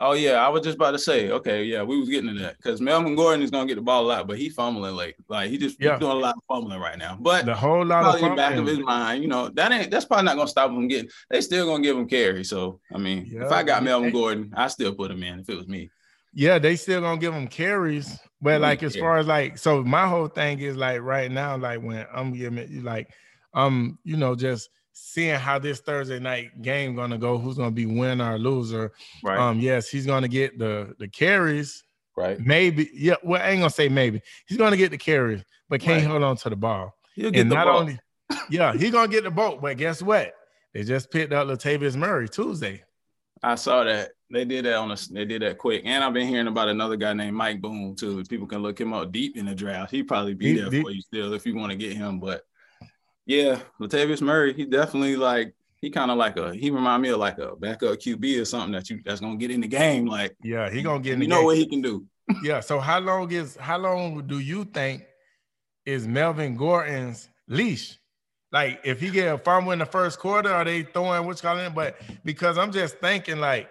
Oh 0.00 0.14
yeah, 0.14 0.44
I 0.44 0.48
was 0.48 0.62
just 0.62 0.74
about 0.74 0.90
to 0.90 0.98
say. 0.98 1.30
Okay, 1.30 1.62
yeah, 1.62 1.84
we 1.84 2.00
was 2.00 2.08
getting 2.08 2.34
to 2.34 2.42
that 2.42 2.56
because 2.56 2.80
Melvin 2.80 3.14
Gordon 3.14 3.42
is 3.42 3.52
gonna 3.52 3.68
get 3.68 3.76
the 3.76 3.80
ball 3.80 4.04
a 4.04 4.08
lot, 4.08 4.26
but 4.26 4.38
he 4.38 4.48
fumbling 4.48 4.96
late. 4.96 5.14
Like 5.28 5.50
he 5.50 5.56
just 5.56 5.80
yeah. 5.80 6.00
doing 6.00 6.16
a 6.16 6.16
lot 6.16 6.34
of 6.34 6.42
fumbling 6.48 6.80
right 6.80 6.98
now. 6.98 7.16
But 7.20 7.46
the 7.46 7.54
whole 7.54 7.84
lot 7.86 8.02
probably 8.02 8.22
of 8.22 8.30
in 8.30 8.36
back 8.36 8.56
of 8.56 8.66
his 8.66 8.80
mind, 8.80 9.22
you 9.22 9.28
know, 9.28 9.50
that 9.50 9.70
ain't 9.70 9.88
that's 9.88 10.06
probably 10.06 10.24
not 10.24 10.34
gonna 10.34 10.48
stop 10.48 10.72
him 10.72 10.88
getting. 10.88 11.08
They 11.30 11.42
still 11.42 11.64
gonna 11.64 11.84
give 11.84 11.96
him 11.96 12.08
carry. 12.08 12.42
So 12.42 12.80
I 12.92 12.98
mean, 12.98 13.28
yeah, 13.30 13.46
if 13.46 13.52
I 13.52 13.62
got 13.62 13.84
Melvin 13.84 14.10
Gordon, 14.10 14.52
I 14.56 14.66
still 14.66 14.92
put 14.92 15.12
him 15.12 15.22
in 15.22 15.38
if 15.38 15.48
it 15.48 15.56
was 15.56 15.68
me. 15.68 15.92
Yeah, 16.34 16.58
they 16.58 16.76
still 16.76 17.00
gonna 17.00 17.20
give 17.20 17.34
him 17.34 17.46
carries, 17.46 18.18
but 18.40 18.60
like 18.60 18.82
as 18.82 18.96
far 18.96 19.18
as 19.18 19.26
like, 19.26 19.58
so 19.58 19.82
my 19.84 20.06
whole 20.06 20.28
thing 20.28 20.58
is 20.60 20.76
like 20.76 21.00
right 21.02 21.30
now, 21.30 21.56
like 21.56 21.82
when 21.82 22.06
I'm 22.12 22.32
giving 22.32 22.70
you 22.70 22.80
like, 22.82 23.10
um, 23.54 23.98
you 24.02 24.16
know, 24.16 24.34
just 24.34 24.70
seeing 24.92 25.38
how 25.38 25.58
this 25.58 25.80
Thursday 25.80 26.18
night 26.18 26.62
game 26.62 26.94
gonna 26.94 27.18
go, 27.18 27.38
who's 27.38 27.56
gonna 27.56 27.70
be 27.70 27.86
winner 27.86 28.34
or 28.34 28.38
loser. 28.38 28.92
Right. 29.22 29.38
Um, 29.38 29.60
yes, 29.60 29.88
he's 29.88 30.06
gonna 30.06 30.28
get 30.28 30.58
the 30.58 30.94
the 30.98 31.08
carries. 31.08 31.84
Right. 32.16 32.38
Maybe, 32.40 32.90
yeah. 32.94 33.16
Well, 33.22 33.42
I 33.42 33.50
ain't 33.50 33.60
gonna 33.60 33.70
say 33.70 33.88
maybe. 33.88 34.20
He's 34.46 34.58
gonna 34.58 34.76
get 34.76 34.90
the 34.90 34.98
carries, 34.98 35.42
but 35.68 35.80
can't 35.80 36.02
right. 36.02 36.10
hold 36.10 36.22
on 36.22 36.36
to 36.38 36.50
the 36.50 36.56
ball. 36.56 36.96
He'll 37.14 37.30
get 37.30 37.40
and 37.42 37.50
the 37.50 37.56
not 37.56 37.66
ball. 37.66 37.80
only, 37.80 37.98
yeah, 38.50 38.74
he 38.74 38.90
gonna 38.90 39.08
get 39.08 39.24
the 39.24 39.30
boat. 39.30 39.60
But 39.60 39.76
guess 39.76 40.02
what? 40.02 40.34
They 40.72 40.82
just 40.82 41.10
picked 41.10 41.32
up 41.32 41.46
Latavius 41.46 41.96
Murray 41.96 42.28
Tuesday. 42.28 42.82
I 43.42 43.54
saw 43.56 43.84
that. 43.84 44.10
They 44.30 44.46
did 44.46 44.64
that 44.64 44.76
on 44.76 44.90
a 44.90 44.96
they 45.10 45.26
did 45.26 45.42
that 45.42 45.58
quick. 45.58 45.82
And 45.84 46.02
I've 46.02 46.14
been 46.14 46.26
hearing 46.26 46.46
about 46.46 46.68
another 46.68 46.96
guy 46.96 47.12
named 47.12 47.36
Mike 47.36 47.60
Boone 47.60 47.94
too. 47.94 48.18
If 48.18 48.28
people 48.28 48.46
can 48.46 48.62
look 48.62 48.80
him 48.80 48.94
up 48.94 49.12
deep 49.12 49.36
in 49.36 49.44
the 49.44 49.54
draft. 49.54 49.90
He 49.90 50.02
probably 50.02 50.32
be 50.32 50.58
there 50.58 50.70
for 50.70 50.90
you 50.90 51.02
still 51.02 51.34
if 51.34 51.44
you 51.44 51.54
want 51.54 51.70
to 51.70 51.76
get 51.76 51.94
him. 51.94 52.18
But 52.18 52.42
yeah, 53.26 53.60
Latavius 53.78 54.22
Murray, 54.22 54.54
he 54.54 54.64
definitely 54.64 55.16
like 55.16 55.54
he 55.82 55.90
kind 55.90 56.10
of 56.10 56.16
like 56.16 56.36
a 56.36 56.54
he 56.54 56.70
remind 56.70 57.02
me 57.02 57.10
of 57.10 57.18
like 57.18 57.38
a 57.38 57.56
backup 57.56 57.98
QB 57.98 58.40
or 58.40 58.44
something 58.44 58.72
that 58.72 58.88
you 58.88 59.02
that's 59.04 59.20
gonna 59.20 59.36
get 59.36 59.50
in 59.50 59.60
the 59.60 59.68
game. 59.68 60.06
Like 60.06 60.34
yeah, 60.42 60.70
he 60.70 60.80
gonna 60.80 61.00
get 61.00 61.14
in. 61.14 61.18
The 61.18 61.26
game. 61.26 61.30
You 61.30 61.36
know 61.36 61.36
game. 61.40 61.44
what 61.46 61.56
he 61.56 61.66
can 61.66 61.82
do. 61.82 62.06
yeah. 62.42 62.60
So 62.60 62.80
how 62.80 63.00
long 63.00 63.30
is 63.30 63.56
how 63.56 63.78
long 63.78 64.26
do 64.26 64.38
you 64.38 64.64
think 64.64 65.04
is 65.84 66.06
Melvin 66.06 66.56
Gordon's 66.56 67.28
leash? 67.48 67.98
Like 68.52 68.80
if 68.84 69.00
he 69.00 69.10
get 69.10 69.34
a 69.34 69.38
fumble 69.38 69.72
in 69.72 69.78
the 69.78 69.86
first 69.86 70.18
quarter, 70.18 70.52
are 70.52 70.64
they 70.64 70.82
throwing 70.82 71.26
what's 71.26 71.40
calling 71.40 71.64
it? 71.64 71.74
But 71.74 71.96
because 72.24 72.58
I'm 72.58 72.72
just 72.72 72.98
thinking 72.98 73.38
like. 73.38 73.68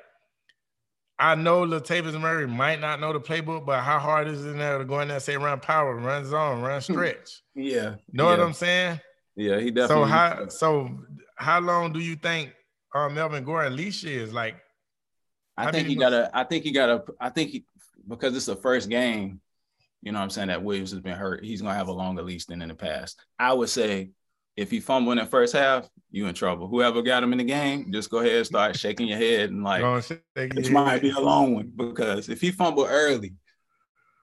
I 1.20 1.36
know 1.36 1.62
Latavius 1.68 2.20
Murray 2.20 2.48
might 2.48 2.82
not 2.82 3.00
know 3.00 3.14
the 3.14 3.20
playbook, 3.20 3.64
but 3.64 3.82
how 3.82 4.00
hard 4.00 4.28
is 4.28 4.44
it 4.44 4.50
in 4.50 4.58
there 4.58 4.80
to 4.80 4.86
go 4.86 5.02
in 5.02 5.08
there 5.08 5.18
and 5.18 5.24
say 5.24 5.38
run 5.38 5.60
power, 5.60 5.96
run 5.96 6.26
zone, 6.26 6.62
run 6.62 6.82
stretch? 6.82 7.44
yeah. 7.54 7.98
Know 8.12 8.24
yeah. 8.24 8.30
what 8.32 8.40
I'm 8.40 8.54
saying? 8.54 9.00
Yeah, 9.36 9.60
he 9.60 9.72
definitely. 9.72 10.06
So 10.06 10.10
how 10.10 10.48
so 10.48 10.90
how 11.36 11.60
long 11.60 11.94
do 11.94 12.00
you 12.00 12.16
think 12.16 12.54
uh, 12.94 13.10
Melvin 13.10 13.44
Gordon 13.44 13.76
leash 13.76 14.04
is? 14.04 14.34
Like, 14.34 14.56
I 15.58 15.72
think 15.72 15.88
he 15.88 15.96
got 15.96 16.14
a. 16.14 16.30
I 16.34 16.44
think 16.44 16.64
he 16.64 16.72
got 16.72 16.90
a. 16.90 17.04
I 17.20 17.30
think 17.30 17.52
he 17.52 17.66
because 18.08 18.36
it's 18.36 18.46
the 18.46 18.56
first 18.56 18.90
game. 18.90 19.42
You 20.02 20.12
know 20.12 20.20
what 20.20 20.24
I'm 20.24 20.30
saying 20.32 20.48
that 20.48 20.64
Williams 20.64 20.92
has 20.92 21.00
been 21.00 21.18
hurt. 21.18 21.44
He's 21.44 21.62
gonna 21.62 21.76
have 21.76 21.88
a 21.88 21.94
longer 21.94 22.24
leash 22.24 22.46
than 22.46 22.62
in 22.62 22.70
the 22.70 22.76
past. 22.76 23.20
I 23.38 23.54
would 23.54 23.70
say 23.70 24.12
if 24.56 24.70
he 24.70 24.80
fumble 24.80 25.12
in 25.12 25.18
the 25.18 25.26
first 25.26 25.54
half, 25.54 25.90
you 26.12 26.28
in 26.28 26.34
trouble. 26.34 26.68
Whoever 26.68 27.02
got 27.02 27.24
him 27.24 27.32
in 27.32 27.38
the 27.38 27.44
game, 27.44 27.92
just 27.92 28.10
go 28.10 28.20
ahead 28.20 28.36
and 28.36 28.46
start 28.46 28.78
shaking 28.78 29.08
your 29.08 29.18
head 29.18 29.50
and 29.50 29.64
like, 29.64 29.82
it 30.36 30.72
might 30.72 31.02
be 31.02 31.12
a 31.12 31.20
long 31.20 31.56
one 31.56 31.72
because 31.76 32.30
if 32.30 32.42
he 32.42 32.52
fumble 32.52 32.86
early, 32.86 33.34